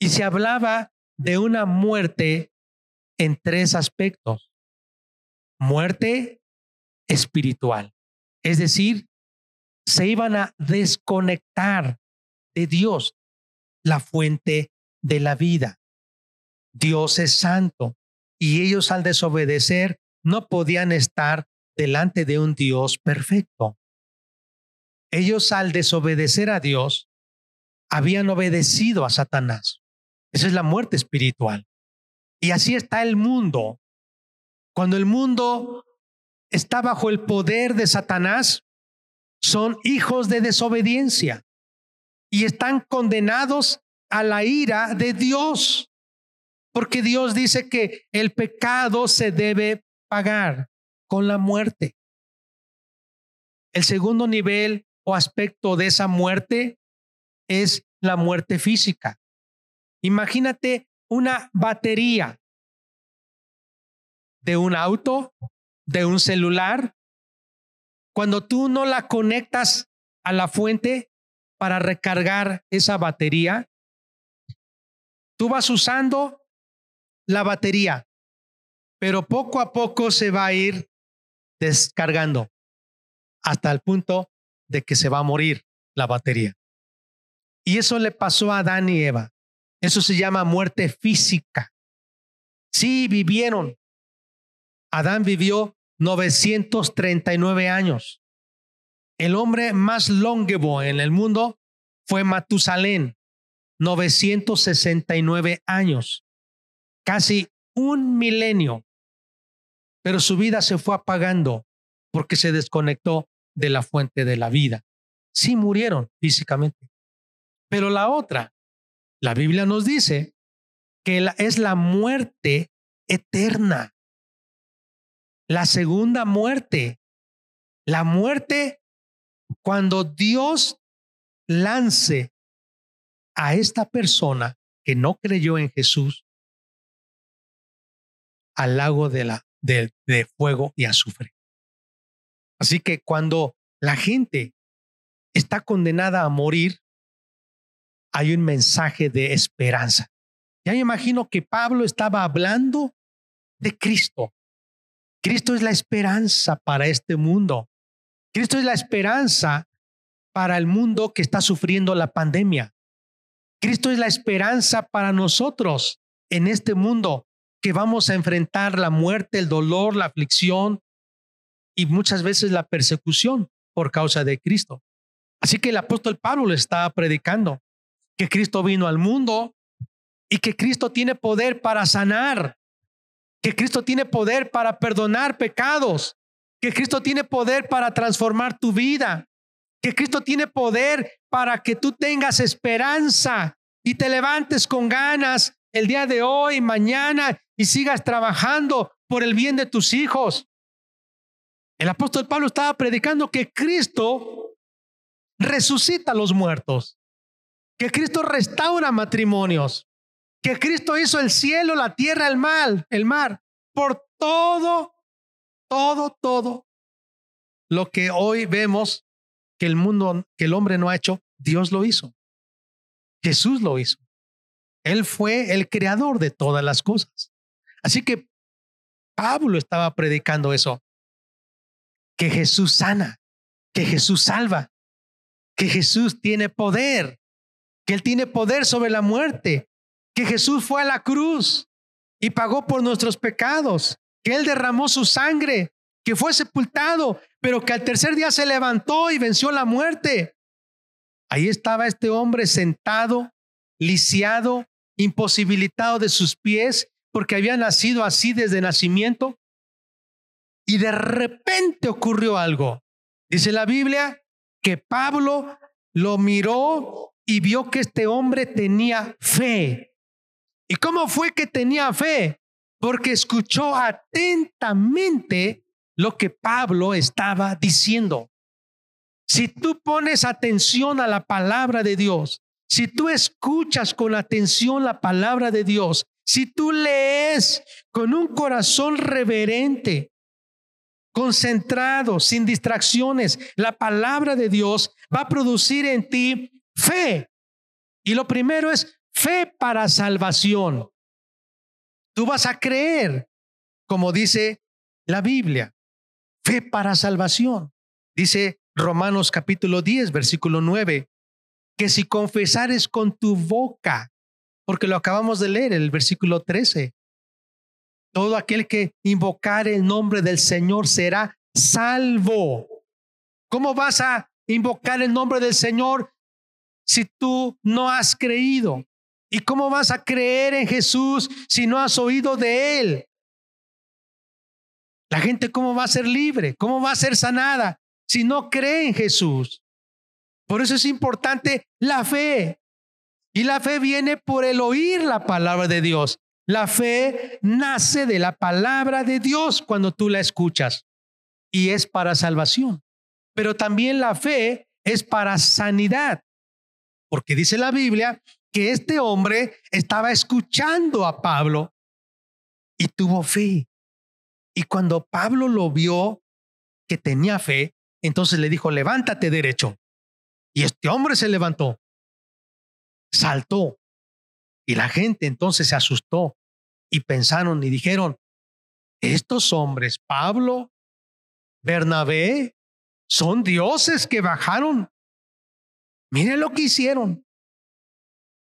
Y 0.00 0.10
se 0.10 0.22
hablaba 0.22 0.92
de 1.18 1.38
una 1.38 1.66
muerte 1.66 2.52
en 3.18 3.36
tres 3.42 3.74
aspectos. 3.74 4.50
Muerte 5.58 6.40
espiritual, 7.08 7.92
es 8.44 8.58
decir, 8.58 9.06
se 9.86 10.06
iban 10.06 10.36
a 10.36 10.54
desconectar 10.58 11.98
de 12.54 12.66
Dios, 12.66 13.14
la 13.84 14.00
fuente 14.00 14.70
de 15.02 15.20
la 15.20 15.34
vida. 15.34 15.80
Dios 16.72 17.18
es 17.18 17.36
santo 17.38 17.96
y 18.38 18.62
ellos 18.62 18.90
al 18.90 19.02
desobedecer 19.02 20.00
no 20.24 20.48
podían 20.48 20.92
estar 20.92 21.46
delante 21.76 22.24
de 22.24 22.38
un 22.38 22.54
Dios 22.54 22.98
perfecto. 22.98 23.78
Ellos 25.12 25.52
al 25.52 25.72
desobedecer 25.72 26.50
a 26.50 26.60
Dios 26.60 27.08
habían 27.90 28.28
obedecido 28.30 29.04
a 29.04 29.10
Satanás. 29.10 29.80
Esa 30.32 30.48
es 30.48 30.52
la 30.52 30.62
muerte 30.62 30.96
espiritual. 30.96 31.66
Y 32.40 32.50
así 32.50 32.74
está 32.74 33.02
el 33.02 33.16
mundo. 33.16 33.80
Cuando 34.74 34.96
el 34.96 35.06
mundo 35.06 35.84
está 36.50 36.82
bajo 36.82 37.10
el 37.10 37.20
poder 37.20 37.74
de 37.74 37.86
Satanás, 37.86 38.64
son 39.44 39.76
hijos 39.84 40.30
de 40.30 40.40
desobediencia 40.40 41.42
y 42.30 42.46
están 42.46 42.80
condenados 42.88 43.80
a 44.10 44.22
la 44.22 44.42
ira 44.42 44.94
de 44.94 45.12
Dios. 45.12 45.90
Porque 46.72 47.02
Dios 47.02 47.34
dice 47.34 47.68
que 47.68 48.06
el 48.10 48.32
pecado 48.32 49.06
se 49.06 49.32
debe 49.32 49.84
pagar 50.08 50.70
con 51.06 51.28
la 51.28 51.36
muerte. 51.36 51.94
El 53.74 53.84
segundo 53.84 54.26
nivel 54.26 54.86
o 55.04 55.14
aspecto 55.14 55.76
de 55.76 55.88
esa 55.88 56.08
muerte 56.08 56.78
es 57.46 57.84
la 58.00 58.16
muerte 58.16 58.58
física. 58.58 59.20
Imagínate 60.02 60.88
una 61.10 61.50
batería 61.52 62.40
de 64.40 64.56
un 64.56 64.74
auto, 64.74 65.34
de 65.86 66.06
un 66.06 66.18
celular. 66.18 66.93
Cuando 68.14 68.46
tú 68.46 68.68
no 68.68 68.86
la 68.86 69.08
conectas 69.08 69.90
a 70.24 70.32
la 70.32 70.48
fuente 70.48 71.10
para 71.58 71.78
recargar 71.78 72.64
esa 72.70 72.96
batería, 72.96 73.68
tú 75.38 75.48
vas 75.48 75.68
usando 75.68 76.40
la 77.28 77.42
batería, 77.42 78.06
pero 79.00 79.26
poco 79.26 79.60
a 79.60 79.72
poco 79.72 80.10
se 80.10 80.30
va 80.30 80.46
a 80.46 80.52
ir 80.52 80.88
descargando 81.60 82.50
hasta 83.42 83.70
el 83.72 83.80
punto 83.80 84.30
de 84.68 84.82
que 84.82 84.96
se 84.96 85.08
va 85.08 85.18
a 85.18 85.22
morir 85.24 85.64
la 85.96 86.06
batería. 86.06 86.54
Y 87.66 87.78
eso 87.78 87.98
le 87.98 88.10
pasó 88.10 88.52
a 88.52 88.58
Adán 88.58 88.88
y 88.88 89.02
Eva. 89.02 89.32
Eso 89.80 90.00
se 90.00 90.16
llama 90.16 90.44
muerte 90.44 90.88
física. 90.88 91.72
Sí, 92.72 93.08
vivieron. 93.08 93.76
Adán 94.92 95.24
vivió 95.24 95.73
939 95.98 97.68
años. 97.68 98.20
El 99.18 99.34
hombre 99.34 99.72
más 99.72 100.08
longevo 100.08 100.82
en 100.82 101.00
el 101.00 101.10
mundo 101.10 101.58
fue 102.06 102.24
Matusalén, 102.24 103.16
969 103.78 105.62
años. 105.66 106.24
Casi 107.04 107.48
un 107.76 108.18
milenio. 108.18 108.84
Pero 110.02 110.20
su 110.20 110.36
vida 110.36 110.62
se 110.62 110.78
fue 110.78 110.94
apagando 110.94 111.64
porque 112.12 112.36
se 112.36 112.52
desconectó 112.52 113.28
de 113.56 113.70
la 113.70 113.82
fuente 113.82 114.24
de 114.24 114.36
la 114.36 114.50
vida. 114.50 114.84
Sí 115.34 115.56
murieron 115.56 116.10
físicamente. 116.20 116.88
Pero 117.70 117.90
la 117.90 118.08
otra, 118.08 118.52
la 119.20 119.34
Biblia 119.34 119.66
nos 119.66 119.84
dice 119.84 120.34
que 121.04 121.26
es 121.38 121.58
la 121.58 121.74
muerte 121.74 122.70
eterna. 123.08 123.93
La 125.48 125.66
segunda 125.66 126.24
muerte. 126.24 127.00
La 127.86 128.04
muerte 128.04 128.80
cuando 129.62 130.04
Dios 130.04 130.80
lance 131.46 132.32
a 133.36 133.54
esta 133.54 133.84
persona 133.88 134.56
que 134.84 134.94
no 134.94 135.16
creyó 135.16 135.58
en 135.58 135.70
Jesús 135.70 136.24
al 138.56 138.76
lago 138.76 139.08
de, 139.08 139.24
la, 139.24 139.46
de, 139.60 139.92
fuego 140.36 140.72
y 140.76 140.84
azufre. 140.84 141.34
Así 142.60 142.80
que 142.80 143.00
cuando 143.00 143.56
la 143.80 143.96
gente 143.96 144.54
está 145.34 145.60
condenada 145.60 146.22
a 146.22 146.28
morir, 146.28 146.78
hay 148.12 148.32
un 148.32 148.42
mensaje 148.42 149.10
de 149.10 149.32
esperanza. 149.32 150.06
Ya 150.64 150.72
me 150.72 150.78
imagino 150.78 151.28
que 151.28 151.42
Pablo 151.42 151.84
estaba 151.84 152.22
hablando 152.22 152.94
de 153.58 153.76
Cristo. 153.76 154.32
Cristo 155.24 155.54
es 155.54 155.62
la 155.62 155.70
esperanza 155.70 156.56
para 156.56 156.86
este 156.86 157.16
mundo. 157.16 157.70
Cristo 158.34 158.58
es 158.58 158.64
la 158.64 158.74
esperanza 158.74 159.66
para 160.34 160.58
el 160.58 160.66
mundo 160.66 161.14
que 161.14 161.22
está 161.22 161.40
sufriendo 161.40 161.94
la 161.94 162.12
pandemia. 162.12 162.74
Cristo 163.58 163.90
es 163.90 163.98
la 163.98 164.06
esperanza 164.06 164.82
para 164.82 165.14
nosotros 165.14 165.98
en 166.30 166.46
este 166.46 166.74
mundo 166.74 167.26
que 167.62 167.72
vamos 167.72 168.10
a 168.10 168.14
enfrentar 168.14 168.78
la 168.78 168.90
muerte, 168.90 169.38
el 169.38 169.48
dolor, 169.48 169.96
la 169.96 170.04
aflicción 170.04 170.80
y 171.74 171.86
muchas 171.86 172.22
veces 172.22 172.50
la 172.50 172.64
persecución 172.64 173.48
por 173.72 173.90
causa 173.90 174.24
de 174.24 174.38
Cristo. 174.38 174.82
Así 175.40 175.58
que 175.58 175.70
el 175.70 175.78
apóstol 175.78 176.18
Pablo 176.18 176.44
le 176.44 176.54
estaba 176.54 176.90
predicando 176.90 177.62
que 178.18 178.28
Cristo 178.28 178.62
vino 178.62 178.86
al 178.86 178.98
mundo 178.98 179.54
y 180.28 180.36
que 180.36 180.54
Cristo 180.54 180.92
tiene 180.92 181.14
poder 181.14 181.62
para 181.62 181.86
sanar, 181.86 182.58
que 183.44 183.54
Cristo 183.54 183.84
tiene 183.84 184.06
poder 184.06 184.50
para 184.50 184.78
perdonar 184.78 185.36
pecados, 185.36 186.16
que 186.62 186.72
Cristo 186.72 187.02
tiene 187.02 187.24
poder 187.24 187.68
para 187.68 187.92
transformar 187.92 188.58
tu 188.58 188.72
vida, 188.72 189.28
que 189.82 189.94
Cristo 189.94 190.22
tiene 190.22 190.46
poder 190.46 191.12
para 191.30 191.62
que 191.62 191.76
tú 191.76 191.92
tengas 191.92 192.40
esperanza 192.40 193.54
y 193.84 193.96
te 193.96 194.08
levantes 194.08 194.66
con 194.66 194.88
ganas 194.88 195.60
el 195.74 195.86
día 195.86 196.06
de 196.06 196.22
hoy, 196.22 196.62
mañana 196.62 197.38
y 197.54 197.66
sigas 197.66 198.02
trabajando 198.02 198.90
por 199.06 199.22
el 199.22 199.34
bien 199.34 199.56
de 199.56 199.66
tus 199.66 199.92
hijos. 199.92 200.48
El 201.78 201.90
apóstol 201.90 202.26
Pablo 202.26 202.46
estaba 202.46 202.72
predicando 202.78 203.30
que 203.30 203.52
Cristo 203.52 204.54
resucita 205.38 206.12
a 206.12 206.14
los 206.14 206.32
muertos 206.32 206.96
que 207.78 207.90
Cristo 207.90 208.22
restaura 208.22 208.92
matrimonios, 208.92 209.88
que 210.44 210.58
Cristo 210.58 210.98
hizo 210.98 211.18
el 211.20 211.30
cielo, 211.30 211.74
la 211.74 211.96
tierra, 211.96 212.28
el 212.28 212.36
mar, 212.36 212.86
el 212.90 213.06
mar, 213.06 213.42
por 213.72 214.06
todo, 214.18 214.94
todo, 215.70 216.18
todo 216.20 216.68
lo 217.70 217.90
que 217.90 218.10
hoy 218.10 218.44
vemos 218.44 219.06
que 219.58 219.64
el 219.64 219.74
mundo, 219.74 220.28
que 220.36 220.44
el 220.44 220.52
hombre 220.52 220.76
no 220.76 220.90
ha 220.90 220.96
hecho, 220.96 221.22
Dios 221.38 221.72
lo 221.72 221.86
hizo. 221.86 222.14
Jesús 223.22 223.62
lo 223.62 223.78
hizo. 223.78 223.96
Él 224.84 225.06
fue 225.06 225.54
el 225.54 225.70
creador 225.70 226.18
de 226.18 226.30
todas 226.30 226.62
las 226.62 226.82
cosas. 226.82 227.32
Así 227.82 228.02
que 228.02 228.28
Pablo 229.16 229.56
estaba 229.56 229.94
predicando 229.94 230.52
eso, 230.52 230.84
que 232.18 232.28
Jesús 232.28 232.72
sana, 232.72 233.18
que 233.72 233.86
Jesús 233.86 234.20
salva, 234.20 234.70
que 235.56 235.68
Jesús 235.68 236.20
tiene 236.20 236.50
poder, 236.50 237.18
que 237.86 237.94
Él 237.94 238.02
tiene 238.02 238.26
poder 238.26 238.66
sobre 238.66 238.90
la 238.90 239.00
muerte, 239.00 239.70
que 240.14 240.24
Jesús 240.24 240.64
fue 240.64 240.82
a 240.82 240.84
la 240.86 241.02
cruz 241.02 241.68
y 242.20 242.30
pagó 242.30 242.66
por 242.66 242.82
nuestros 242.82 243.16
pecados, 243.16 243.98
que 244.22 244.34
Él 244.34 244.44
derramó 244.44 244.88
su 244.88 245.04
sangre, 245.04 245.72
que 246.04 246.16
fue 246.16 246.32
sepultado, 246.32 247.20
pero 247.40 247.64
que 247.64 247.72
al 247.72 247.84
tercer 247.84 248.14
día 248.14 248.30
se 248.30 248.46
levantó 248.46 249.10
y 249.10 249.18
venció 249.18 249.50
la 249.50 249.64
muerte. 249.64 250.34
Ahí 251.30 251.48
estaba 251.48 251.86
este 251.86 252.10
hombre 252.10 252.46
sentado, 252.46 253.30
lisiado, 253.80 254.66
imposibilitado 254.96 255.98
de 255.98 256.08
sus 256.08 256.36
pies, 256.36 256.88
porque 257.12 257.36
había 257.36 257.56
nacido 257.56 258.04
así 258.04 258.32
desde 258.32 258.60
nacimiento. 258.60 259.38
Y 260.66 260.78
de 260.78 260.92
repente 260.92 261.88
ocurrió 261.88 262.38
algo. 262.38 262.82
Dice 263.30 263.52
la 263.52 263.66
Biblia 263.66 264.22
que 264.62 264.78
Pablo 264.78 265.58
lo 265.94 266.18
miró 266.18 267.14
y 267.26 267.40
vio 267.40 267.70
que 267.70 267.80
este 267.80 268.06
hombre 268.06 268.46
tenía 268.46 269.16
fe. 269.20 269.93
¿Y 270.68 270.76
cómo 270.76 271.08
fue 271.08 271.32
que 271.32 271.46
tenía 271.46 271.92
fe? 271.92 272.40
Porque 272.78 273.12
escuchó 273.12 273.74
atentamente 273.74 275.64
lo 275.96 276.16
que 276.16 276.30
Pablo 276.30 276.94
estaba 276.94 277.54
diciendo. 277.54 278.30
Si 279.26 279.48
tú 279.48 279.80
pones 279.82 280.24
atención 280.24 281.00
a 281.00 281.06
la 281.06 281.24
palabra 281.24 281.82
de 281.82 281.96
Dios, 281.96 282.42
si 282.68 282.88
tú 282.88 283.08
escuchas 283.08 283.94
con 283.94 284.14
atención 284.14 284.84
la 284.84 285.00
palabra 285.00 285.50
de 285.50 285.64
Dios, 285.64 286.06
si 286.26 286.46
tú 286.46 286.72
lees 286.72 287.62
con 287.92 288.14
un 288.14 288.28
corazón 288.28 288.96
reverente, 288.96 290.12
concentrado, 291.12 292.18
sin 292.18 292.44
distracciones, 292.44 293.38
la 293.56 293.72
palabra 293.72 294.34
de 294.34 294.48
Dios 294.48 294.90
va 295.14 295.20
a 295.20 295.28
producir 295.28 295.86
en 295.86 296.08
ti 296.08 296.50
Fe. 296.76 297.30
Y 298.04 298.14
lo 298.14 298.26
primero 298.26 298.70
es 298.70 298.93
fe 299.14 299.52
para 299.58 299.88
salvación. 299.88 300.90
Tú 302.14 302.26
vas 302.26 302.46
a 302.46 302.58
creer, 302.58 303.28
como 303.86 304.12
dice 304.12 304.60
la 305.06 305.20
Biblia, 305.20 305.74
fe 306.44 306.62
para 306.62 306.94
salvación. 306.94 307.72
Dice 308.16 308.60
Romanos 308.74 309.30
capítulo 309.30 309.82
10, 309.82 310.12
versículo 310.12 310.60
9, 310.60 311.08
que 311.76 311.88
si 311.88 312.04
confesares 312.04 312.88
con 312.88 313.16
tu 313.16 313.36
boca 313.36 314.12
porque 314.64 314.86
lo 314.86 314.96
acabamos 314.96 315.40
de 315.40 315.48
leer, 315.48 315.72
el 315.72 315.90
versículo 315.90 316.40
13. 316.40 316.94
Todo 318.12 318.36
aquel 318.36 318.66
que 318.66 318.94
invocar 319.04 319.68
el 319.68 319.84
nombre 319.84 320.22
del 320.22 320.38
Señor 320.38 320.86
será 320.86 321.36
salvo. 321.54 322.68
¿Cómo 323.50 323.74
vas 323.74 324.00
a 324.00 324.30
invocar 324.48 325.02
el 325.02 325.12
nombre 325.12 325.40
del 325.40 325.54
Señor 325.54 326.12
si 326.86 327.06
tú 327.18 327.58
no 327.62 327.90
has 327.90 328.16
creído? 328.16 328.86
¿Y 329.30 329.40
cómo 329.40 329.70
vas 329.70 329.90
a 329.90 330.02
creer 330.02 330.54
en 330.54 330.66
Jesús 330.66 331.28
si 331.48 331.66
no 331.66 331.78
has 331.78 331.98
oído 331.98 332.36
de 332.36 332.80
Él? 332.80 333.04
La 335.10 335.20
gente, 335.20 335.50
¿cómo 335.50 335.74
va 335.74 335.84
a 335.84 335.88
ser 335.88 336.06
libre? 336.06 336.54
¿Cómo 336.56 336.80
va 336.80 336.92
a 336.92 336.96
ser 336.96 337.16
sanada 337.16 337.80
si 338.08 338.24
no 338.24 338.50
cree 338.50 338.88
en 338.88 338.94
Jesús? 338.94 339.62
Por 340.46 340.60
eso 340.60 340.74
es 340.74 340.84
importante 340.84 341.66
la 341.80 342.04
fe. 342.04 342.58
Y 343.34 343.44
la 343.44 343.60
fe 343.60 343.78
viene 343.78 344.16
por 344.16 344.44
el 344.44 344.60
oír 344.60 345.02
la 345.02 345.26
palabra 345.26 345.68
de 345.68 345.80
Dios. 345.80 346.18
La 346.46 346.66
fe 346.66 347.38
nace 347.42 348.06
de 348.06 348.18
la 348.18 348.36
palabra 348.36 349.02
de 349.02 349.18
Dios 349.18 349.62
cuando 349.62 349.92
tú 349.92 350.08
la 350.08 350.20
escuchas 350.20 350.86
y 351.50 351.70
es 351.70 351.86
para 351.86 352.14
salvación. 352.14 352.82
Pero 353.34 353.56
también 353.56 354.00
la 354.00 354.14
fe 354.14 354.68
es 354.84 355.02
para 355.02 355.38
sanidad, 355.38 356.20
porque 357.08 357.34
dice 357.34 357.56
la 357.56 357.70
Biblia 357.70 358.20
que 358.54 358.70
este 358.70 359.00
hombre 359.00 359.56
estaba 359.72 360.12
escuchando 360.12 361.04
a 361.06 361.20
Pablo 361.20 361.74
y 362.78 362.86
tuvo 362.86 363.24
fe. 363.24 363.68
Y 364.56 364.62
cuando 364.62 365.04
Pablo 365.10 365.48
lo 365.48 365.72
vio 365.72 366.22
que 366.88 366.96
tenía 366.96 367.40
fe, 367.40 367.74
entonces 368.00 368.38
le 368.38 368.48
dijo, 368.48 368.70
levántate 368.70 369.28
derecho. 369.30 369.76
Y 370.54 370.62
este 370.62 370.88
hombre 370.88 371.16
se 371.16 371.28
levantó, 371.28 371.80
saltó. 373.12 373.80
Y 374.66 374.76
la 374.76 374.88
gente 374.88 375.26
entonces 375.26 375.68
se 375.68 375.74
asustó 375.74 376.36
y 376.92 377.00
pensaron 377.00 377.60
y 377.64 377.70
dijeron, 377.70 378.16
estos 379.02 379.52
hombres, 379.52 379.98
Pablo, 380.06 380.70
Bernabé, 381.64 382.54
son 383.10 383.42
dioses 383.42 384.06
que 384.06 384.20
bajaron. 384.20 384.88
Miren 386.12 386.38
lo 386.38 386.50
que 386.50 386.62
hicieron. 386.62 387.24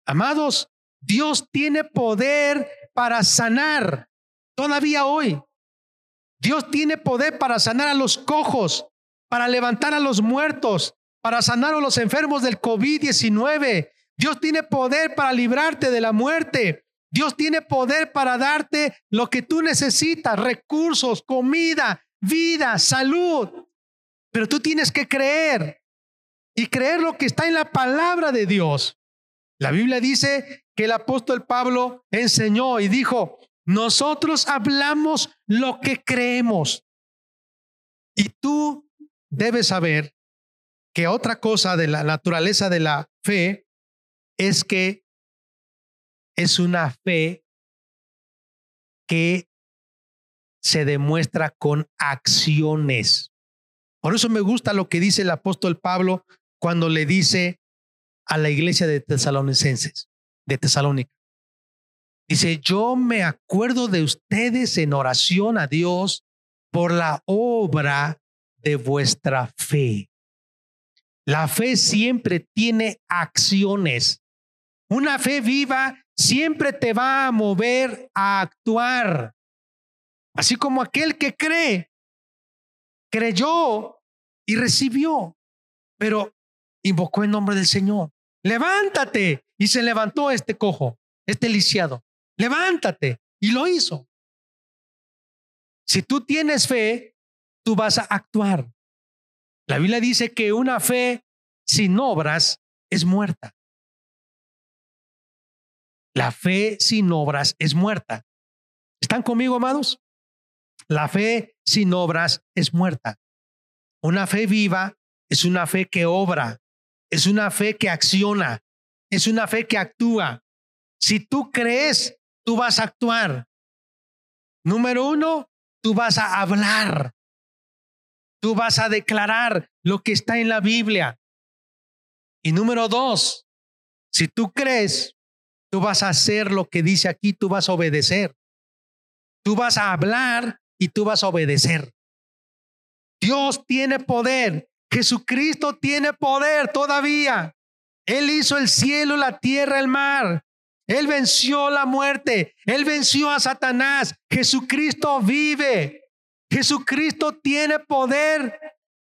Amados, 0.06 0.70
Dios 1.00 1.48
tiene 1.52 1.84
poder 1.84 2.70
para 2.94 3.24
sanar 3.24 4.10
todavía 4.56 5.06
hoy. 5.06 5.42
Dios 6.40 6.70
tiene 6.72 6.98
poder 6.98 7.38
para 7.38 7.60
sanar 7.60 7.88
a 7.88 7.94
los 7.94 8.18
cojos, 8.18 8.88
para 9.30 9.48
levantar 9.48 9.94
a 9.94 10.00
los 10.00 10.22
muertos, 10.22 10.96
para 11.22 11.42
sanar 11.42 11.74
a 11.74 11.80
los 11.80 11.98
enfermos 11.98 12.42
del 12.42 12.60
COVID-19. 12.60 13.90
Dios 14.18 14.40
tiene 14.40 14.64
poder 14.64 15.16
para 15.16 15.34
librarte 15.34 15.92
de 15.92 16.02
la 16.02 16.12
muerte. 16.12 16.86
Dios 17.12 17.36
tiene 17.36 17.62
poder 17.62 18.12
para 18.12 18.38
darte 18.38 18.96
lo 19.10 19.30
que 19.30 19.42
tú 19.42 19.62
necesitas, 19.62 20.40
recursos, 20.40 21.22
comida, 21.22 22.04
vida, 22.22 22.80
salud. 22.80 23.50
Pero 24.32 24.48
tú 24.48 24.60
tienes 24.60 24.92
que 24.92 25.08
creer 25.08 25.82
y 26.56 26.68
creer 26.68 27.02
lo 27.02 27.18
que 27.18 27.26
está 27.26 27.48
en 27.48 27.54
la 27.54 27.72
palabra 27.72 28.32
de 28.32 28.46
Dios. 28.46 28.98
La 29.62 29.70
Biblia 29.70 30.00
dice 30.00 30.66
que 30.76 30.86
el 30.86 30.92
apóstol 30.92 31.46
Pablo 31.46 32.04
enseñó 32.10 32.80
y 32.80 32.88
dijo, 32.88 33.38
nosotros 33.64 34.48
hablamos 34.48 35.30
lo 35.46 35.80
que 35.80 36.04
creemos. 36.04 36.84
Y 38.16 38.30
tú 38.42 38.90
debes 39.30 39.68
saber 39.68 40.16
que 40.96 41.06
otra 41.06 41.40
cosa 41.40 41.78
de 41.78 41.88
la 41.88 42.04
naturaleza 42.04 42.72
de 42.72 42.80
la 42.80 43.12
fe 43.24 43.68
es 44.40 44.64
que 44.64 45.06
es 46.36 46.58
una 46.58 46.90
fe 47.06 47.46
que 49.08 49.48
se 50.60 50.86
demuestra 50.86 51.52
con 51.52 51.88
acciones. 52.00 53.32
Por 54.02 54.16
eso 54.16 54.28
me 54.28 54.42
gusta 54.42 54.74
lo 54.74 54.90
que 54.90 55.00
dice 55.00 55.22
el 55.22 55.30
apóstol 55.30 55.80
Pablo 55.80 56.26
cuando 56.60 56.90
le 56.90 57.06
dice 57.06 57.61
a 58.32 58.38
la 58.38 58.50
iglesia 58.50 58.88
de 58.88 59.02
tesalonicenses, 59.02 60.10
de 60.48 60.58
Tesalónica. 60.58 61.12
Dice, 62.30 62.62
yo 62.62 62.96
me 62.96 63.24
acuerdo 63.24 63.90
de 63.90 64.04
ustedes 64.04 64.78
en 64.78 64.94
oración 64.94 65.58
a 65.58 65.68
Dios 65.68 66.24
por 66.72 66.94
la 66.94 67.22
obra 67.26 68.22
de 68.60 68.78
vuestra 68.78 69.54
fe. 69.58 70.10
La 71.26 71.50
fe 71.50 71.76
siempre 71.76 72.48
tiene 72.56 73.02
acciones. 73.10 74.22
Una 74.90 75.20
fe 75.20 75.42
viva 75.42 76.02
siempre 76.16 76.72
te 76.72 76.94
va 76.94 77.28
a 77.28 77.32
mover 77.34 78.10
a 78.16 78.40
actuar. 78.40 79.36
Así 80.36 80.56
como 80.56 80.82
aquel 80.82 81.18
que 81.18 81.36
cree, 81.36 81.92
creyó 83.12 84.00
y 84.48 84.56
recibió, 84.56 85.36
pero 85.98 86.34
invocó 86.82 87.26
el 87.26 87.32
nombre 87.32 87.58
del 87.58 87.68
Señor. 87.68 88.10
Levántate. 88.44 89.46
Y 89.60 89.68
se 89.68 89.84
levantó 89.84 90.32
este 90.32 90.58
cojo, 90.58 90.98
este 91.28 91.48
lisiado. 91.50 92.04
Levántate. 92.38 93.20
Y 93.40 93.52
lo 93.52 93.68
hizo. 93.68 94.08
Si 95.88 96.02
tú 96.02 96.26
tienes 96.26 96.68
fe, 96.68 97.16
tú 97.64 97.76
vas 97.76 97.98
a 97.98 98.04
actuar. 98.04 98.72
La 99.68 99.78
Biblia 99.78 100.00
dice 100.00 100.34
que 100.34 100.54
una 100.54 100.80
fe 100.80 101.24
sin 101.68 102.00
obras 102.00 102.62
es 102.90 103.06
muerta. 103.06 103.56
La 106.14 106.32
fe 106.32 106.78
sin 106.80 107.12
obras 107.12 107.56
es 107.60 107.74
muerta. 107.74 108.26
¿Están 109.02 109.22
conmigo, 109.24 109.56
amados? 109.56 110.02
La 110.88 111.08
fe 111.08 111.56
sin 111.66 111.94
obras 111.94 112.44
es 112.56 112.74
muerta. 112.74 113.18
Una 114.04 114.28
fe 114.28 114.46
viva 114.46 114.98
es 115.30 115.46
una 115.46 115.68
fe 115.68 115.88
que 115.88 116.06
obra, 116.06 116.60
es 117.12 117.28
una 117.28 117.52
fe 117.52 117.78
que 117.78 117.90
acciona, 117.90 118.64
es 119.12 119.28
una 119.28 119.48
fe 119.48 119.68
que 119.68 119.78
actúa. 119.78 120.44
Si 121.00 121.20
tú 121.20 121.52
crees, 121.52 122.18
tú 122.46 122.56
vas 122.56 122.80
a 122.80 122.84
actuar. 122.84 123.48
Número 124.64 125.08
uno, 125.08 125.50
tú 125.84 125.94
vas 125.94 126.18
a 126.18 126.40
hablar. 126.40 127.14
Tú 128.42 128.56
vas 128.56 128.80
a 128.80 128.90
declarar 128.90 129.70
lo 129.84 130.00
que 130.00 130.14
está 130.14 130.40
en 130.40 130.50
la 130.50 130.62
Biblia. 130.62 131.20
Y 132.44 132.54
número 132.54 132.88
dos, 132.88 133.46
si 134.12 134.28
tú 134.28 134.52
crees, 134.52 135.16
tú 135.72 135.80
vas 135.80 136.02
a 136.02 136.10
hacer 136.10 136.52
lo 136.52 136.68
que 136.68 136.82
dice 136.82 137.08
aquí, 137.08 137.34
tú 137.34 137.50
vas 137.50 137.70
a 137.70 137.74
obedecer. 137.74 138.36
Tú 139.44 139.56
vas 139.56 139.78
a 139.78 139.92
hablar 139.92 140.60
y 140.80 140.90
tú 140.90 141.04
vas 141.04 141.24
a 141.24 141.28
obedecer. 141.28 141.94
Dios 143.22 143.66
tiene 143.66 144.00
poder. 144.00 144.71
Jesucristo 144.92 145.78
tiene 145.78 146.14
poder 146.14 146.72
todavía. 146.72 147.56
Él 148.06 148.30
hizo 148.30 148.58
el 148.58 148.68
cielo, 148.68 149.16
la 149.16 149.40
tierra, 149.40 149.80
el 149.80 149.88
mar. 149.88 150.44
Él 150.88 151.08
venció 151.08 151.70
la 151.70 151.86
muerte. 151.86 152.54
Él 152.66 152.84
venció 152.84 153.30
a 153.30 153.40
Satanás. 153.40 154.14
Jesucristo 154.30 155.22
vive. 155.22 156.02
Jesucristo 156.52 157.34
tiene 157.34 157.80
poder 157.80 158.60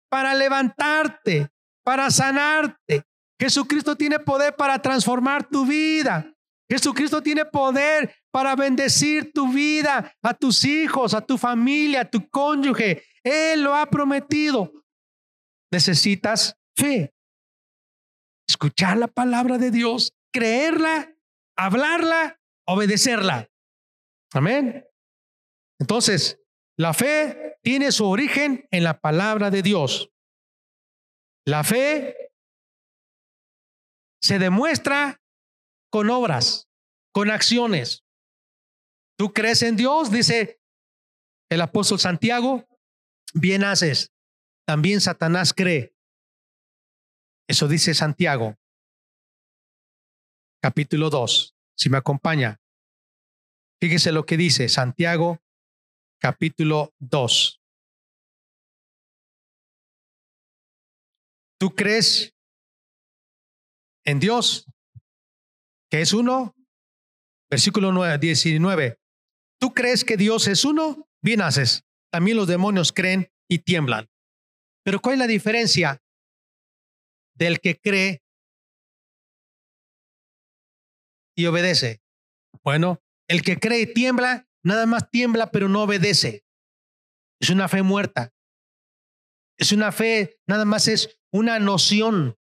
para 0.09 0.35
levantarte, 0.35 1.49
para 1.83 2.11
sanarte. 2.11 3.03
Jesucristo 3.39 3.95
tiene 3.95 4.19
poder 4.19 4.55
para 4.55 4.79
transformar 4.79 5.47
tu 5.49 5.65
vida. 5.65 6.31
Jesucristo 6.69 7.23
tiene 7.23 7.43
poder 7.45 8.13
para 8.29 8.55
bendecir 8.55 9.33
tu 9.33 9.51
vida, 9.51 10.13
a 10.21 10.33
tus 10.33 10.63
hijos, 10.63 11.13
a 11.15 11.21
tu 11.21 11.37
familia, 11.37 12.01
a 12.01 12.09
tu 12.09 12.29
cónyuge. 12.29 13.03
Él 13.23 13.63
lo 13.63 13.75
ha 13.75 13.89
prometido. 13.89 14.71
Necesitas 15.71 16.55
fe. 16.75 17.13
Escuchar 18.47 18.97
la 18.97 19.07
palabra 19.07 19.57
de 19.57 19.71
Dios, 19.71 20.13
creerla, 20.33 21.15
hablarla, 21.57 22.39
obedecerla. 22.67 23.49
Amén. 24.33 24.85
Entonces, 25.79 26.39
la 26.77 26.93
fe 26.93 27.57
tiene 27.61 27.91
su 27.91 28.05
origen 28.05 28.67
en 28.71 28.83
la 28.83 28.99
palabra 28.99 29.49
de 29.49 29.61
Dios. 29.61 30.11
La 31.45 31.63
fe 31.63 32.15
se 34.21 34.39
demuestra 34.39 35.21
con 35.89 36.09
obras, 36.09 36.69
con 37.13 37.31
acciones. 37.31 38.03
¿Tú 39.17 39.33
crees 39.33 39.61
en 39.61 39.75
Dios? 39.75 40.11
Dice 40.11 40.59
el 41.49 41.61
apóstol 41.61 41.99
Santiago, 41.99 42.65
bien 43.33 43.63
haces. 43.63 44.11
También 44.71 45.01
Satanás 45.01 45.53
cree. 45.53 45.93
Eso 47.45 47.67
dice 47.67 47.93
Santiago, 47.93 48.57
capítulo 50.61 51.09
2. 51.09 51.57
Si 51.75 51.89
me 51.89 51.97
acompaña, 51.97 52.61
fíjese 53.81 54.13
lo 54.13 54.25
que 54.25 54.37
dice 54.37 54.69
Santiago, 54.69 55.43
capítulo 56.21 56.95
2. 56.99 57.61
¿Tú 61.59 61.75
crees 61.75 62.33
en 64.05 64.21
Dios? 64.21 64.65
que 65.89 65.99
es 65.99 66.13
uno, 66.13 66.55
Versículo 67.49 67.91
9, 67.91 68.19
19. 68.19 68.97
¿Tú 69.59 69.73
crees 69.73 70.05
que 70.05 70.15
Dios 70.15 70.47
es 70.47 70.63
uno? 70.63 71.09
Bien 71.21 71.41
haces. 71.41 71.83
También 72.09 72.37
los 72.37 72.47
demonios 72.47 72.93
creen 72.93 73.29
y 73.49 73.59
tiemblan. 73.59 74.07
Pero 74.83 74.99
¿cuál 74.99 75.13
es 75.13 75.19
la 75.19 75.27
diferencia 75.27 76.01
del 77.35 77.59
que 77.59 77.79
cree 77.79 78.23
y 81.35 81.45
obedece? 81.45 82.01
Bueno, 82.63 83.01
el 83.27 83.41
que 83.43 83.57
cree 83.59 83.81
y 83.81 83.93
tiembla, 83.93 84.47
nada 84.63 84.85
más 84.85 85.09
tiembla, 85.09 85.51
pero 85.51 85.69
no 85.69 85.83
obedece. 85.83 86.43
Es 87.39 87.49
una 87.49 87.67
fe 87.67 87.81
muerta. 87.81 88.33
Es 89.57 89.71
una 89.71 89.91
fe, 89.91 90.39
nada 90.47 90.65
más 90.65 90.87
es 90.87 91.19
una 91.31 91.59
noción. 91.59 92.37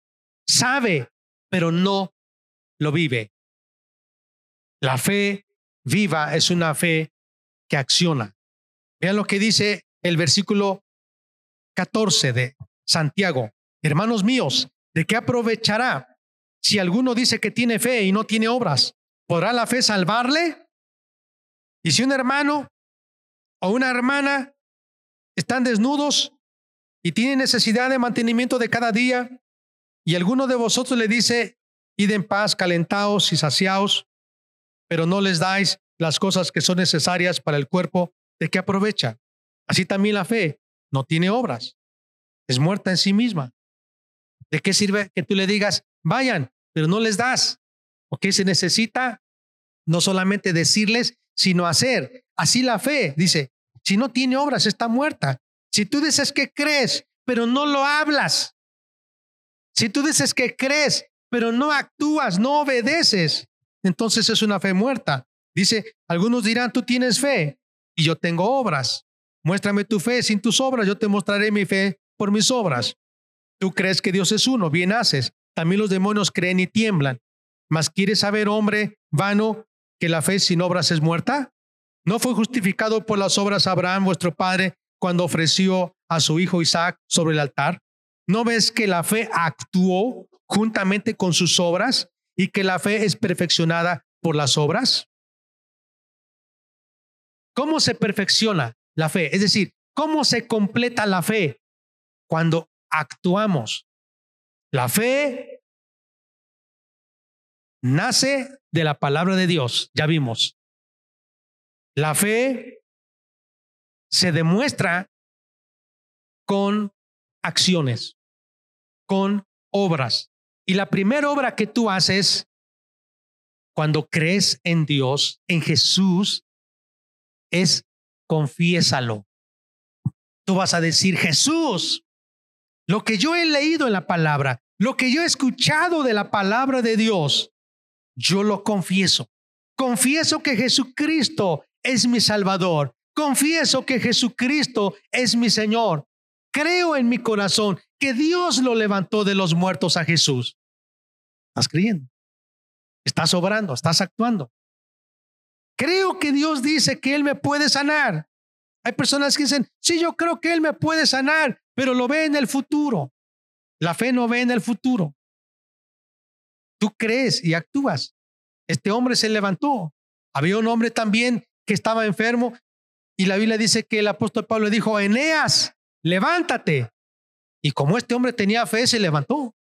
Sabe, 0.47 1.09
pero 1.49 1.71
no 1.71 2.13
lo 2.79 2.91
vive. 2.91 3.31
La 4.81 4.97
fe 4.97 5.45
viva 5.83 6.35
es 6.35 6.49
una 6.49 6.73
fe 6.73 7.11
que 7.69 7.77
acciona. 7.77 8.35
Vean 9.01 9.15
lo 9.15 9.25
que 9.25 9.39
dice 9.39 9.83
el 10.01 10.17
versículo 10.17 10.83
14 11.75 12.33
de 12.33 12.55
Santiago. 12.87 13.51
Hermanos 13.83 14.23
míos, 14.23 14.69
¿de 14.93 15.05
qué 15.05 15.15
aprovechará 15.15 16.17
si 16.61 16.79
alguno 16.79 17.15
dice 17.15 17.39
que 17.39 17.51
tiene 17.51 17.79
fe 17.79 18.03
y 18.03 18.11
no 18.11 18.25
tiene 18.25 18.47
obras? 18.47 18.95
¿Podrá 19.27 19.53
la 19.53 19.67
fe 19.67 19.81
salvarle? 19.81 20.67
Y 21.83 21.91
si 21.91 22.03
un 22.03 22.11
hermano 22.11 22.67
o 23.61 23.69
una 23.69 23.89
hermana 23.89 24.53
están 25.37 25.63
desnudos 25.63 26.33
y 27.03 27.13
tienen 27.13 27.39
necesidad 27.39 27.89
de 27.89 27.99
mantenimiento 27.99 28.59
de 28.59 28.69
cada 28.69 28.91
día, 28.91 29.29
y 30.05 30.15
alguno 30.15 30.47
de 30.47 30.55
vosotros 30.55 30.97
le 30.97 31.07
dice, 31.07 31.57
id 31.97 32.11
en 32.11 32.23
paz, 32.23 32.55
calentaos 32.55 33.31
y 33.31 33.37
saciaos, 33.37 34.07
pero 34.89 35.05
no 35.05 35.21
les 35.21 35.39
dais 35.39 35.79
las 35.99 36.19
cosas 36.19 36.51
que 36.51 36.61
son 36.61 36.77
necesarias 36.77 37.39
para 37.39 37.57
el 37.57 37.67
cuerpo, 37.67 38.11
¿de 38.39 38.49
qué 38.49 38.59
aprovecha? 38.59 39.19
Así 39.67 39.85
también 39.85 40.15
la 40.15 40.25
fe 40.25 40.59
no 40.91 41.03
tiene 41.03 41.29
obras, 41.29 41.77
es 42.47 42.59
muerta 42.59 42.91
en 42.91 42.97
sí 42.97 43.13
misma. 43.13 43.53
¿De 44.51 44.59
qué 44.59 44.73
sirve 44.73 45.11
que 45.13 45.23
tú 45.23 45.35
le 45.35 45.47
digas, 45.47 45.83
vayan, 46.03 46.51
pero 46.73 46.87
no 46.87 46.99
les 46.99 47.17
das? 47.17 47.59
Porque 48.09 48.31
se 48.31 48.45
necesita 48.45 49.21
no 49.85 50.01
solamente 50.01 50.53
decirles, 50.53 51.15
sino 51.35 51.67
hacer. 51.67 52.25
Así 52.35 52.63
la 52.63 52.79
fe, 52.79 53.13
dice, 53.17 53.51
si 53.83 53.97
no 53.97 54.11
tiene 54.11 54.37
obras, 54.37 54.65
está 54.65 54.87
muerta. 54.87 55.41
Si 55.71 55.85
tú 55.85 56.01
dices 56.01 56.31
que 56.31 56.51
crees, 56.51 57.05
pero 57.25 57.45
no 57.45 57.65
lo 57.65 57.85
hablas. 57.85 58.55
Si 59.75 59.89
tú 59.89 60.01
dices 60.01 60.33
que 60.33 60.55
crees, 60.55 61.05
pero 61.29 61.51
no 61.51 61.71
actúas, 61.71 62.39
no 62.39 62.61
obedeces, 62.61 63.47
entonces 63.83 64.27
es 64.29 64.41
una 64.41 64.59
fe 64.59 64.73
muerta. 64.73 65.27
Dice, 65.55 65.95
algunos 66.07 66.43
dirán, 66.43 66.71
tú 66.71 66.83
tienes 66.83 67.19
fe 67.19 67.59
y 67.95 68.03
yo 68.03 68.15
tengo 68.15 68.45
obras. 68.59 69.05
Muéstrame 69.43 69.85
tu 69.85 69.99
fe 69.99 70.21
sin 70.23 70.41
tus 70.41 70.59
obras, 70.59 70.85
yo 70.85 70.97
te 70.97 71.07
mostraré 71.07 71.51
mi 71.51 71.65
fe 71.65 71.99
por 72.17 72.31
mis 72.31 72.51
obras. 72.51 72.95
Tú 73.59 73.71
crees 73.71 74.01
que 74.01 74.11
Dios 74.11 74.31
es 74.31 74.47
uno, 74.47 74.69
bien 74.69 74.91
haces. 74.91 75.33
También 75.55 75.79
los 75.79 75.89
demonios 75.89 76.31
creen 76.31 76.59
y 76.59 76.67
tiemblan. 76.67 77.19
Mas 77.69 77.89
quieres 77.89 78.19
saber, 78.19 78.47
hombre 78.47 78.99
vano, 79.11 79.65
que 79.99 80.09
la 80.09 80.21
fe 80.21 80.39
sin 80.39 80.61
obras 80.61 80.91
es 80.91 81.01
muerta? 81.01 81.51
¿No 82.05 82.19
fue 82.19 82.33
justificado 82.33 83.05
por 83.05 83.19
las 83.19 83.37
obras 83.37 83.67
Abraham, 83.67 84.05
vuestro 84.05 84.33
padre, 84.33 84.75
cuando 84.99 85.23
ofreció 85.23 85.93
a 86.09 86.19
su 86.19 86.39
hijo 86.39 86.61
Isaac 86.61 86.97
sobre 87.07 87.33
el 87.33 87.39
altar? 87.39 87.79
¿No 88.27 88.43
ves 88.43 88.71
que 88.71 88.87
la 88.87 89.03
fe 89.03 89.29
actuó 89.33 90.27
juntamente 90.47 91.15
con 91.15 91.33
sus 91.33 91.59
obras 91.59 92.09
y 92.37 92.47
que 92.47 92.63
la 92.63 92.79
fe 92.79 93.05
es 93.05 93.15
perfeccionada 93.15 94.05
por 94.21 94.35
las 94.35 94.57
obras? 94.57 95.07
¿Cómo 97.53 97.79
se 97.79 97.93
perfecciona 97.93 98.78
la 98.95 99.09
fe? 99.09 99.35
Es 99.35 99.41
decir, 99.41 99.73
¿cómo 99.95 100.23
se 100.23 100.47
completa 100.47 101.05
la 101.05 101.21
fe? 101.21 101.61
Cuando 102.29 102.69
actuamos. 102.91 103.87
La 104.71 104.89
fe 104.89 105.63
nace 107.81 108.59
de 108.71 108.83
la 108.83 108.99
palabra 108.99 109.35
de 109.35 109.47
Dios, 109.47 109.91
ya 109.93 110.05
vimos. 110.05 110.57
La 111.95 112.13
fe 112.15 112.83
se 114.11 114.31
demuestra 114.31 115.09
con 116.45 116.91
acciones, 117.43 118.17
con 119.07 119.45
obras. 119.71 120.31
Y 120.67 120.75
la 120.75 120.89
primera 120.89 121.29
obra 121.29 121.55
que 121.55 121.67
tú 121.67 121.89
haces 121.89 122.47
cuando 123.75 124.07
crees 124.07 124.59
en 124.63 124.85
Dios, 124.85 125.41
en 125.47 125.61
Jesús, 125.61 126.45
es 127.51 127.85
confiésalo. 128.29 129.25
Tú 130.45 130.55
vas 130.55 130.73
a 130.73 130.81
decir, 130.81 131.17
Jesús, 131.17 132.05
lo 132.87 133.03
que 133.03 133.17
yo 133.17 133.35
he 133.35 133.45
leído 133.45 133.87
en 133.87 133.93
la 133.93 134.05
palabra, 134.07 134.61
lo 134.79 134.95
que 134.95 135.11
yo 135.11 135.23
he 135.23 135.25
escuchado 135.25 136.03
de 136.03 136.13
la 136.13 136.31
palabra 136.31 136.81
de 136.81 136.95
Dios, 136.95 137.51
yo 138.15 138.43
lo 138.43 138.63
confieso. 138.63 139.29
Confieso 139.75 140.43
que 140.43 140.55
Jesucristo 140.55 141.65
es 141.83 142.07
mi 142.07 142.21
Salvador. 142.21 142.95
Confieso 143.15 143.85
que 143.85 143.99
Jesucristo 143.99 144.95
es 145.11 145.35
mi 145.35 145.49
Señor. 145.49 146.05
Creo 146.53 146.95
en 146.95 147.09
mi 147.09 147.17
corazón 147.17 147.79
que 147.99 148.13
Dios 148.13 148.59
lo 148.59 148.75
levantó 148.75 149.23
de 149.23 149.35
los 149.35 149.55
muertos 149.55 149.97
a 149.97 150.05
Jesús. 150.05 150.57
Estás 151.49 151.67
creyendo. 151.67 152.07
Estás 153.05 153.33
obrando, 153.33 153.73
estás 153.73 154.01
actuando. 154.01 154.51
Creo 155.79 156.19
que 156.19 156.33
Dios 156.33 156.61
dice 156.61 156.99
que 156.99 157.15
Él 157.15 157.23
me 157.23 157.35
puede 157.35 157.69
sanar. 157.69 158.27
Hay 158.83 158.91
personas 158.91 159.37
que 159.37 159.43
dicen, 159.43 159.65
sí, 159.81 159.97
yo 159.99 160.13
creo 160.13 160.41
que 160.41 160.51
Él 160.51 160.59
me 160.59 160.73
puede 160.73 161.07
sanar, 161.07 161.61
pero 161.73 161.93
lo 161.93 162.09
ve 162.09 162.25
en 162.25 162.35
el 162.35 162.47
futuro. 162.47 163.13
La 163.81 163.93
fe 163.93 164.11
no 164.11 164.27
ve 164.27 164.41
en 164.41 164.51
el 164.51 164.59
futuro. 164.59 165.15
Tú 166.81 166.91
crees 166.97 167.41
y 167.43 167.53
actúas. 167.53 168.13
Este 168.67 168.91
hombre 168.91 169.15
se 169.15 169.29
levantó. 169.29 169.93
Había 170.35 170.57
un 170.57 170.67
hombre 170.67 170.91
también 170.91 171.45
que 171.65 171.73
estaba 171.73 172.05
enfermo 172.05 172.53
y 173.17 173.25
la 173.25 173.37
Biblia 173.37 173.57
dice 173.57 173.83
que 173.83 173.99
el 173.99 174.07
apóstol 174.07 174.45
Pablo 174.45 174.69
dijo, 174.69 174.99
Eneas, 174.99 175.75
levántate. 176.03 176.89
Y 177.63 177.71
como 177.71 177.97
este 177.97 178.15
hombre 178.15 178.33
tenía 178.33 178.65
fe, 178.65 178.85
se 178.85 178.99
levantó. 178.99 179.55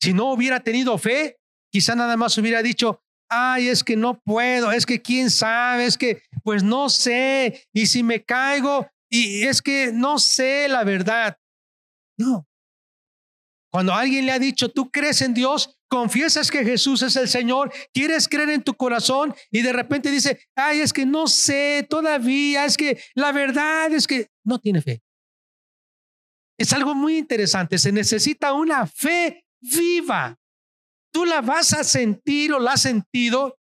Si 0.00 0.12
no 0.12 0.32
hubiera 0.32 0.60
tenido 0.60 0.96
fe, 0.98 1.38
quizá 1.72 1.94
nada 1.94 2.16
más 2.16 2.36
hubiera 2.38 2.62
dicho, 2.62 3.02
ay, 3.30 3.68
es 3.68 3.82
que 3.82 3.96
no 3.96 4.20
puedo, 4.20 4.72
es 4.72 4.84
que 4.84 5.00
quién 5.00 5.30
sabe, 5.30 5.86
es 5.86 5.96
que 5.96 6.22
pues 6.42 6.62
no 6.62 6.88
sé, 6.88 7.66
y 7.72 7.86
si 7.86 8.02
me 8.02 8.22
caigo, 8.22 8.86
y 9.08 9.42
es 9.44 9.62
que 9.62 9.92
no 9.92 10.18
sé 10.18 10.68
la 10.68 10.84
verdad. 10.84 11.36
No. 12.18 12.46
Cuando 13.72 13.94
alguien 13.94 14.26
le 14.26 14.32
ha 14.32 14.38
dicho, 14.38 14.68
tú 14.68 14.90
crees 14.90 15.22
en 15.22 15.32
Dios, 15.32 15.78
confiesas 15.88 16.50
que 16.50 16.64
Jesús 16.64 17.02
es 17.02 17.14
el 17.16 17.28
Señor, 17.28 17.72
quieres 17.92 18.28
creer 18.28 18.50
en 18.50 18.62
tu 18.62 18.74
corazón 18.74 19.34
y 19.50 19.62
de 19.62 19.72
repente 19.72 20.10
dice, 20.10 20.40
ay, 20.56 20.80
es 20.80 20.92
que 20.92 21.06
no 21.06 21.28
sé 21.28 21.86
todavía, 21.88 22.64
es 22.64 22.76
que 22.76 23.00
la 23.14 23.30
verdad 23.30 23.92
es 23.92 24.06
que 24.06 24.28
no 24.44 24.58
tiene 24.58 24.82
fe. 24.82 25.02
Es 26.58 26.72
algo 26.72 26.94
muy 26.94 27.16
interesante, 27.16 27.78
se 27.78 27.92
necesita 27.92 28.52
una 28.52 28.86
fe 28.86 29.44
viva. 29.60 30.36
Tú 31.12 31.24
la 31.24 31.40
vas 31.40 31.72
a 31.72 31.84
sentir 31.84 32.52
o 32.52 32.58
la 32.58 32.72
has 32.72 32.82
sentido. 32.82 33.58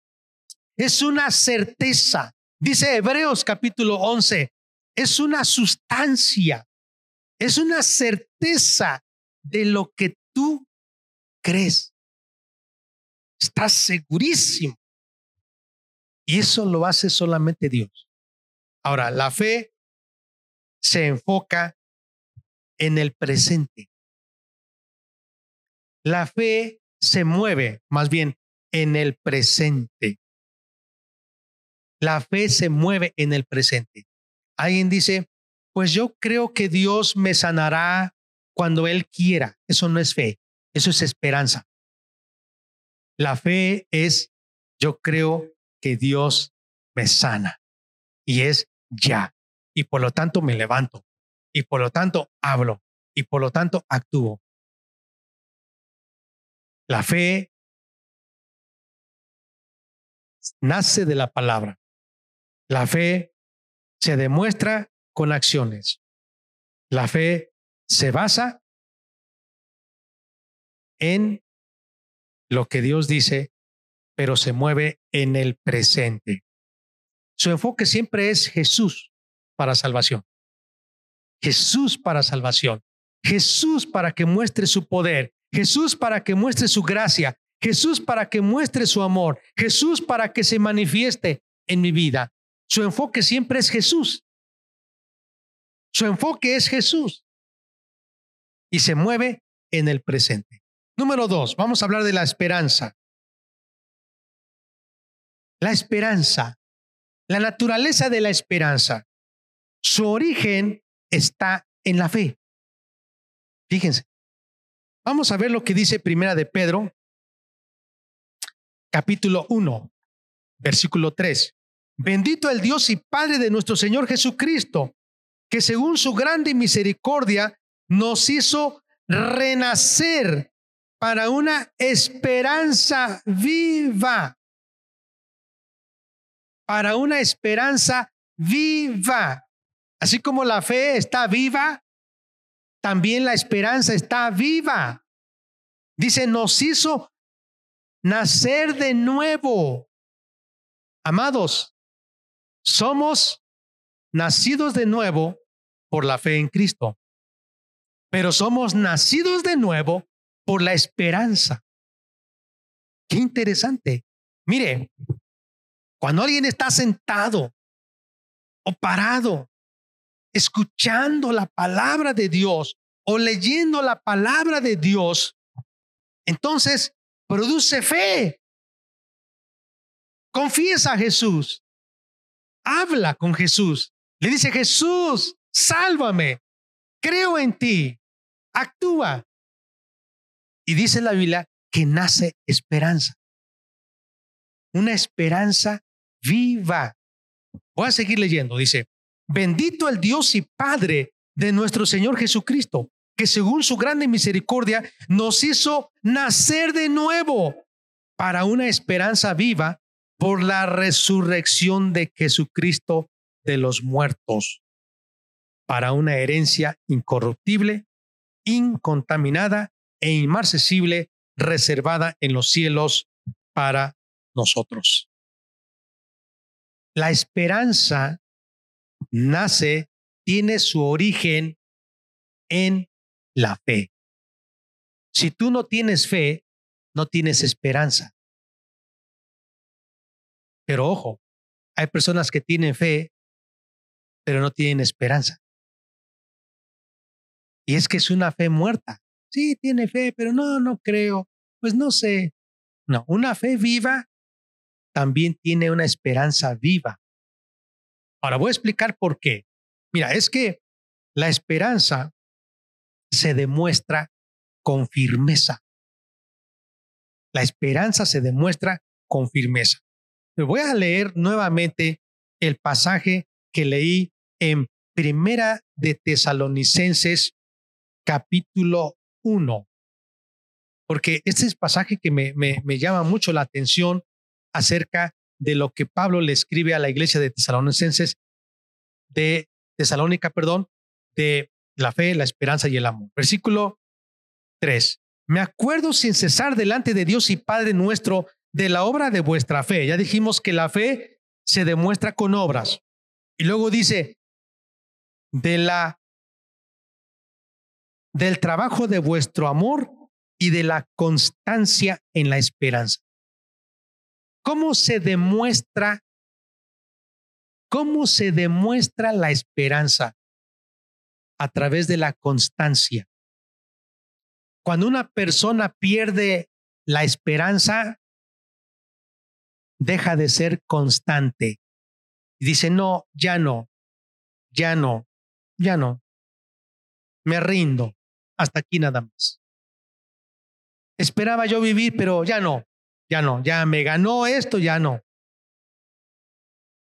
Es 0.77 1.03
una 1.03 1.31
certeza. 1.31 2.33
Dice 2.61 2.97
Hebreos 2.97 3.45
capítulo 3.45 3.97
11, 3.97 4.53
es 4.97 5.19
una 5.19 5.45
sustancia, 5.45 6.67
es 7.41 7.59
una 7.59 7.83
certeza 7.83 9.03
de 9.43 9.65
lo 9.65 9.93
que 9.97 10.17
tú 10.33 10.65
crees. 11.43 11.93
Estás 13.41 13.73
segurísimo. 13.73 14.77
Y 16.25 16.39
eso 16.39 16.65
lo 16.65 16.87
hace 16.87 17.11
solamente 17.11 17.69
Dios. 17.69 18.09
Ahora, 18.85 19.11
la 19.11 19.31
fe 19.31 19.75
se 20.81 21.09
enfoca 21.09 21.77
en 22.79 22.99
el 22.99 23.13
presente. 23.13 23.91
La 26.05 26.27
fe 26.27 26.82
se 27.03 27.25
mueve 27.25 27.83
más 27.91 28.09
bien 28.09 28.37
en 28.73 28.97
el 28.97 29.17
presente. 29.17 30.19
La 32.01 32.21
fe 32.21 32.49
se 32.49 32.69
mueve 32.69 33.13
en 33.17 33.33
el 33.33 33.45
presente. 33.45 34.07
Alguien 34.57 34.89
dice, 34.89 35.29
pues 35.75 35.93
yo 35.93 36.15
creo 36.19 36.53
que 36.53 36.69
Dios 36.69 37.17
me 37.17 37.35
sanará 37.35 38.15
cuando 38.55 38.87
Él 38.87 39.07
quiera. 39.07 39.59
Eso 39.69 39.89
no 39.89 40.01
es 40.01 40.15
fe, 40.15 40.39
eso 40.75 40.91
es 40.91 41.03
esperanza. 41.03 41.67
La 43.19 43.37
fe 43.37 43.87
es, 43.91 44.33
yo 44.81 44.99
creo 44.99 45.53
que 45.81 45.97
Dios 45.97 46.53
me 46.97 47.07
sana 47.07 47.61
y 48.27 48.43
es 48.43 48.69
ya. 48.91 49.35
Y 49.75 49.85
por 49.85 50.01
lo 50.01 50.11
tanto 50.11 50.43
me 50.43 50.55
levanto 50.55 51.05
y 51.55 51.63
por 51.63 51.81
lo 51.81 51.91
tanto 51.91 52.31
hablo 52.43 52.83
y 53.15 53.25
por 53.25 53.41
lo 53.41 53.51
tanto 53.51 53.85
actúo. 53.89 54.42
La 56.89 57.03
fe 57.03 57.53
nace 60.61 61.05
de 61.05 61.15
la 61.15 61.33
palabra. 61.33 61.79
La 62.69 62.87
fe 62.87 63.35
se 64.01 64.17
demuestra 64.17 64.93
con 65.15 65.33
acciones. 65.33 66.03
La 66.91 67.09
fe 67.09 67.53
se 67.89 68.11
basa 68.11 68.63
en 70.99 71.45
lo 72.51 72.67
que 72.67 72.83
Dios 72.83 73.09
dice, 73.09 73.53
pero 74.17 74.37
se 74.37 74.53
mueve 74.53 75.01
en 75.13 75.37
el 75.37 75.57
presente. 75.57 76.45
Su 77.39 77.51
enfoque 77.51 77.87
siempre 77.87 78.31
es 78.31 78.49
Jesús 78.49 79.13
para 79.57 79.75
salvación. 79.75 80.25
Jesús 81.43 81.99
para 81.99 82.23
salvación. 82.23 82.83
Jesús 83.25 83.87
para 83.87 84.13
que 84.13 84.27
muestre 84.27 84.67
su 84.67 84.87
poder. 84.87 85.35
Jesús 85.53 85.95
para 85.97 86.25
que 86.25 86.35
muestre 86.35 86.69
su 86.69 86.83
gracia. 86.83 87.37
Jesús 87.61 88.01
para 88.01 88.29
que 88.29 88.41
muestre 88.41 88.87
su 88.87 89.03
amor. 89.03 89.41
Jesús 89.57 90.01
para 90.01 90.33
que 90.33 90.43
se 90.43 90.59
manifieste 90.59 91.43
en 91.69 91.81
mi 91.81 91.93
vida. 91.93 92.33
Su 92.69 92.83
enfoque 92.83 93.23
siempre 93.23 93.59
es 93.59 93.71
Jesús. 93.71 94.25
Su 95.93 96.07
enfoque 96.07 96.57
es 96.57 96.69
Jesús. 96.69 97.25
Y 98.71 98.81
se 98.81 98.95
mueve 98.95 99.43
en 99.71 99.89
el 99.89 100.03
presente. 100.03 100.63
Número 100.97 101.29
dos, 101.29 101.55
vamos 101.57 101.83
a 101.83 101.85
hablar 101.85 102.03
de 102.03 102.13
la 102.13 102.23
esperanza. 102.23 102.97
La 105.61 105.71
esperanza, 105.71 106.59
la 107.29 107.39
naturaleza 107.39 108.09
de 108.09 108.21
la 108.21 108.31
esperanza. 108.31 109.07
Su 109.83 110.09
origen 110.09 110.83
está 111.11 111.69
en 111.85 111.99
la 111.99 112.09
fe. 112.09 112.39
Fíjense. 113.69 114.12
Vamos 115.05 115.33
a 115.33 115.37
ver 115.37 115.51
lo 115.51 115.65
que 115.65 115.75
dice 115.75 115.99
Primera 115.99 116.37
de 116.37 116.47
Pedro, 116.47 116.95
capítulo 118.93 119.47
1, 119.49 119.91
versículo 120.59 121.13
3. 121.13 121.57
Bendito 121.99 122.49
el 122.49 122.61
Dios 122.61 122.89
y 122.89 122.97
Padre 122.97 123.39
de 123.39 123.51
nuestro 123.51 123.75
Señor 123.75 124.07
Jesucristo, 124.07 124.95
que 125.51 125.61
según 125.61 125.99
su 125.99 126.15
grande 126.15 126.55
misericordia 126.55 127.59
nos 127.89 128.31
hizo 128.31 128.85
renacer 129.09 130.53
para 131.01 131.31
una 131.31 131.73
esperanza 131.79 133.21
viva. 133.27 134.39
Para 136.65 136.95
una 136.95 137.19
esperanza 137.19 138.13
viva. 138.37 139.49
Así 140.01 140.21
como 140.21 140.45
la 140.45 140.63
fe 140.63 140.97
está 140.97 141.27
viva, 141.27 141.83
también 142.83 143.25
la 143.25 143.33
esperanza 143.33 143.95
está 143.95 144.31
viva. 144.31 145.07
Dice, 145.97 146.27
nos 146.27 146.61
hizo 146.61 147.13
nacer 148.03 148.75
de 148.75 148.93
nuevo. 148.93 149.89
Amados, 151.05 151.75
somos 152.65 153.43
nacidos 154.13 154.75
de 154.75 154.87
nuevo 154.87 155.39
por 155.91 156.05
la 156.05 156.19
fe 156.19 156.37
en 156.37 156.49
Cristo, 156.49 156.99
pero 158.11 158.33
somos 158.33 158.75
nacidos 158.75 159.43
de 159.43 159.57
nuevo 159.57 160.09
por 160.45 160.63
la 160.63 160.73
esperanza. 160.73 161.65
Qué 163.09 163.19
interesante. 163.19 164.05
Mire, 164.47 164.91
cuando 166.01 166.23
alguien 166.23 166.45
está 166.45 166.71
sentado 166.71 167.55
o 168.65 168.73
parado, 168.73 169.52
escuchando 170.33 171.33
la 171.33 171.47
palabra 171.47 172.15
de 172.15 172.29
Dios 172.29 172.77
o 173.07 173.19
leyendo 173.19 173.83
la 173.83 174.01
palabra 174.01 174.61
de 174.61 174.77
Dios, 174.77 175.37
entonces 176.27 176.95
produce 177.29 177.83
fe. 177.83 178.41
Confiesa 180.33 180.93
a 180.93 180.99
Jesús. 180.99 181.63
Habla 182.65 183.15
con 183.15 183.35
Jesús. 183.35 183.93
Le 184.21 184.29
dice, 184.29 184.53
Jesús, 184.53 185.37
sálvame, 185.53 186.41
creo 187.03 187.39
en 187.39 187.59
ti, 187.59 187.99
actúa. 188.55 189.25
Y 190.65 190.75
dice 190.75 191.01
la 191.01 191.13
Biblia 191.13 191.45
que 191.73 191.85
nace 191.87 192.37
esperanza. 192.47 193.15
Una 194.73 194.93
esperanza 194.93 195.81
viva. 196.23 196.95
Voy 197.75 197.89
a 197.89 197.93
seguir 197.93 198.19
leyendo. 198.19 198.57
Dice, 198.57 198.87
bendito 199.29 199.89
el 199.89 200.01
Dios 200.01 200.35
y 200.35 200.43
Padre 200.57 201.15
de 201.35 201.53
nuestro 201.53 201.87
Señor 201.87 202.19
Jesucristo, 202.19 202.91
que 203.17 203.27
según 203.27 203.63
su 203.63 203.77
grande 203.77 204.09
misericordia 204.09 204.83
nos 205.09 205.43
hizo 205.45 205.91
nacer 206.03 206.73
de 206.73 206.89
nuevo 206.89 207.55
para 208.17 208.45
una 208.45 208.69
esperanza 208.69 209.35
viva 209.35 209.81
por 210.19 210.43
la 210.43 210.67
resurrección 210.67 211.93
de 211.93 212.13
Jesucristo 212.15 213.11
de 213.45 213.57
los 213.57 213.83
muertos 213.83 214.63
para 215.67 215.93
una 215.93 216.17
herencia 216.17 216.79
incorruptible, 216.87 217.87
incontaminada 218.45 219.73
e 220.01 220.13
inmarcesible, 220.13 221.11
reservada 221.37 222.17
en 222.21 222.35
los 222.35 222.51
cielos 222.51 223.09
para 223.55 223.97
nosotros. 224.35 225.09
La 226.95 227.11
esperanza 227.11 228.22
nace, 229.13 229.89
tiene 230.27 230.59
su 230.59 230.83
origen 230.83 231.59
en 232.51 232.89
la 233.37 233.57
fe. 233.65 233.93
Si 235.15 235.31
tú 235.31 235.51
no 235.51 235.65
tienes 235.65 236.09
fe, 236.09 236.45
no 236.95 237.07
tienes 237.07 237.43
esperanza. 237.43 238.15
Pero 240.67 240.89
ojo, 240.89 241.21
hay 241.77 241.87
personas 241.87 242.31
que 242.31 242.41
tienen 242.41 242.75
fe, 242.75 243.13
pero 244.25 244.41
no 244.41 244.51
tienen 244.51 244.81
esperanza. 244.81 245.39
Y 247.67 247.75
es 247.75 247.89
que 247.89 247.99
es 247.99 248.11
una 248.11 248.33
fe 248.33 248.49
muerta. 248.49 248.99
Sí, 249.31 249.57
tiene 249.57 249.89
fe, 249.89 250.13
pero 250.17 250.33
no, 250.33 250.61
no 250.61 250.79
creo. 250.79 251.29
Pues 251.61 251.75
no 251.75 251.91
sé. 251.91 252.35
No, 252.89 253.05
una 253.07 253.35
fe 253.35 253.57
viva 253.57 254.09
también 254.95 255.35
tiene 255.35 255.71
una 255.71 255.85
esperanza 255.85 256.55
viva. 256.55 257.02
Ahora 258.23 258.37
voy 258.37 258.49
a 258.49 258.53
explicar 258.53 258.97
por 258.99 259.19
qué. 259.19 259.45
Mira, 259.93 260.13
es 260.13 260.31
que 260.31 260.61
la 261.15 261.29
esperanza 261.29 262.13
se 263.13 263.35
demuestra 263.35 264.11
con 264.65 264.89
firmeza. 264.89 265.63
La 267.35 267.43
esperanza 267.43 268.07
se 268.07 268.21
demuestra 268.21 268.83
con 269.09 269.29
firmeza. 269.29 269.79
voy 270.37 270.61
a 270.61 270.75
leer 270.75 271.13
nuevamente 271.17 272.01
el 272.41 272.57
pasaje 272.57 273.27
que 273.53 273.65
leí 273.65 274.13
en 274.41 274.67
Primera 274.95 275.61
de 275.77 275.95
Tesalonicenses 275.95 277.33
capítulo 278.05 278.97
1, 279.25 279.67
porque 280.87 281.23
este 281.25 281.47
es 281.47 281.55
pasaje 281.55 281.97
que 281.97 282.11
me, 282.11 282.35
me, 282.35 282.79
llama 282.79 283.03
mucho 283.03 283.33
la 283.33 283.43
atención 283.43 284.03
acerca 284.53 285.15
de 285.43 285.57
lo 285.57 285.71
que 285.71 285.87
Pablo 285.87 286.21
le 286.21 286.33
escribe 286.33 286.73
a 286.73 286.79
la 286.79 286.89
iglesia 286.89 287.21
de 287.21 287.31
Tesalonicenses, 287.31 288.17
de 289.09 289.49
Tesalónica, 289.77 290.31
perdón, 290.31 290.69
de 291.17 291.51
la 291.77 291.91
fe, 291.91 292.15
la 292.15 292.23
esperanza 292.23 292.69
y 292.69 292.77
el 292.77 292.87
amor. 292.87 293.11
Versículo 293.17 293.81
3. 294.61 295.01
Me 295.27 295.41
acuerdo 295.41 295.93
sin 295.93 296.15
cesar 296.15 296.55
delante 296.55 296.95
de 296.95 297.05
Dios 297.05 297.29
y 297.31 297.37
Padre 297.37 297.75
nuestro 297.75 298.27
de 298.55 298.69
la 298.69 298.85
obra 298.85 299.11
de 299.11 299.21
vuestra 299.21 299.65
fe. 299.65 299.87
Ya 299.87 299.97
dijimos 299.97 300.41
que 300.41 300.53
la 300.53 300.69
fe 300.69 301.21
se 301.45 301.65
demuestra 301.65 302.13
con 302.13 302.35
obras. 302.35 302.81
Y 303.37 303.45
luego 303.45 303.71
dice, 303.71 304.19
de 305.33 305.59
la 305.59 305.99
del 308.15 308.39
trabajo 308.39 308.87
de 308.87 308.99
vuestro 308.99 309.49
amor 309.49 309.91
y 310.39 310.51
de 310.51 310.63
la 310.63 310.87
constancia 310.97 311.99
en 312.15 312.31
la 312.31 312.39
esperanza. 312.39 313.01
¿Cómo 314.45 314.75
se 314.75 315.01
demuestra 315.01 316.01
cómo 317.73 318.07
se 318.07 318.33
demuestra 318.33 319.13
la 319.13 319.31
esperanza? 319.31 320.15
A 321.39 321.49
través 321.49 321.89
de 321.89 321.97
la 321.97 322.13
constancia. 322.13 323.09
Cuando 324.63 324.87
una 324.87 325.09
persona 325.09 325.75
pierde 325.79 326.51
la 326.87 327.03
esperanza, 327.03 327.99
deja 329.81 330.17
de 330.17 330.29
ser 330.29 330.63
constante. 330.67 331.61
Dice, 332.39 332.69
no, 332.69 333.07
ya 333.15 333.39
no, 333.39 333.71
ya 334.53 334.77
no, 334.77 335.09
ya 335.59 335.77
no. 335.77 336.03
Me 337.25 337.41
rindo 337.41 337.97
hasta 338.39 338.61
aquí 338.61 338.79
nada 338.79 339.01
más. 339.01 339.41
Esperaba 340.99 341.47
yo 341.47 341.61
vivir, 341.61 341.95
pero 341.97 342.23
ya 342.23 342.41
no, 342.41 342.65
ya 343.11 343.23
no, 343.23 343.43
ya 343.43 343.65
me 343.67 343.83
ganó 343.83 344.27
esto, 344.27 344.59
ya 344.59 344.79
no. 344.79 345.03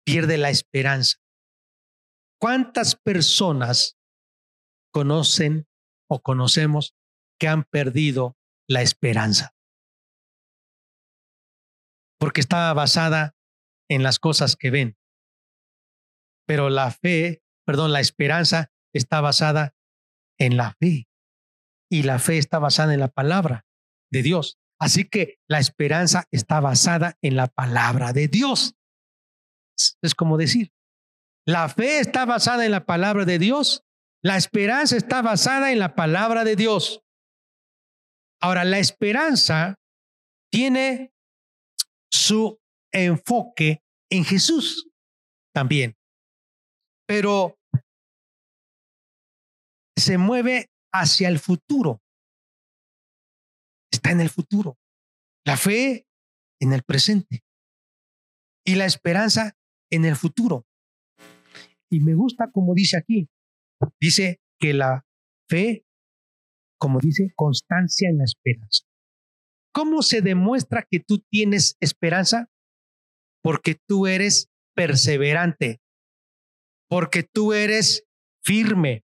Pierde 0.06 0.38
la 0.38 0.50
esperanza. 0.50 1.18
¿Cuántas 2.40 2.96
personas 2.96 3.98
conocen 4.92 5.68
o 6.10 6.22
conocemos 6.22 6.96
que 7.40 7.48
han 7.48 7.64
perdido 7.64 8.38
la 8.68 8.82
esperanza? 8.82 9.56
Porque 12.18 12.42
estaba 12.42 12.74
basada 12.74 13.36
en 13.90 14.04
las 14.04 14.20
cosas 14.20 14.56
que 14.56 14.72
ven. 14.72 14.98
Pero 16.46 16.70
la 16.70 16.92
fe, 16.92 17.44
perdón, 17.66 17.92
la 17.92 18.00
esperanza 18.00 18.72
está 18.94 19.22
basada 19.22 19.76
en 20.40 20.58
la 20.58 20.74
fe. 20.80 21.08
Y 21.92 22.04
la 22.04 22.20
fe 22.20 22.38
está 22.38 22.60
basada 22.60 22.94
en 22.94 23.00
la 23.00 23.08
palabra 23.10 23.66
de 24.12 24.24
Dios. 24.24 24.60
Así 24.80 25.06
que 25.06 25.40
la 25.48 25.60
esperanza 25.60 26.26
está 26.32 26.62
basada 26.62 27.18
en 27.22 27.36
la 27.36 27.48
palabra 27.48 28.14
de 28.14 28.28
Dios. 28.28 28.76
Es 30.02 30.16
como 30.16 30.38
decir, 30.38 30.72
la 31.46 31.68
fe 31.70 32.00
está 32.00 32.26
basada 32.26 32.66
en 32.66 32.72
la 32.72 32.86
palabra 32.86 33.26
de 33.26 33.40
Dios, 33.40 33.84
la 34.24 34.38
esperanza 34.38 34.98
está 34.98 35.22
basada 35.22 35.72
en 35.72 35.80
la 35.80 35.96
palabra 35.96 36.44
de 36.44 36.56
Dios. 36.56 37.02
Ahora, 38.42 38.64
la 38.64 38.80
esperanza 38.80 39.76
tiene 40.52 41.14
su 42.12 42.60
enfoque 42.94 43.84
en 44.10 44.24
Jesús 44.24 44.90
también, 45.54 45.98
pero 47.08 47.58
se 49.98 50.18
mueve 50.18 50.70
hacia 50.94 51.28
el 51.28 51.40
futuro. 51.40 52.02
Está 53.92 54.12
en 54.12 54.22
el 54.22 54.30
futuro. 54.30 54.78
La 55.46 55.58
fe 55.58 56.08
en 56.62 56.74
el 56.74 56.84
presente 56.84 57.44
y 58.66 58.76
la 58.76 58.86
esperanza 58.86 59.58
en 59.90 60.06
el 60.06 60.16
futuro. 60.16 60.66
Y 61.92 62.02
me 62.02 62.14
gusta 62.14 62.52
como 62.52 62.74
dice 62.76 62.98
aquí, 62.98 63.28
dice 64.00 64.40
que 64.60 64.74
la 64.74 65.06
fe, 65.50 65.86
como 66.78 67.00
dice, 67.00 67.32
constancia 67.36 68.10
en 68.10 68.20
la 68.20 68.26
esperanza. 68.26 68.86
¿Cómo 69.74 70.02
se 70.02 70.22
demuestra 70.22 70.86
que 70.90 71.00
tú 71.00 71.20
tienes 71.32 71.78
esperanza? 71.80 72.50
Porque 73.42 73.76
tú 73.88 74.08
eres 74.08 74.50
perseverante, 74.76 75.82
porque 76.90 77.24
tú 77.24 77.54
eres 77.54 78.04
firme, 78.44 79.04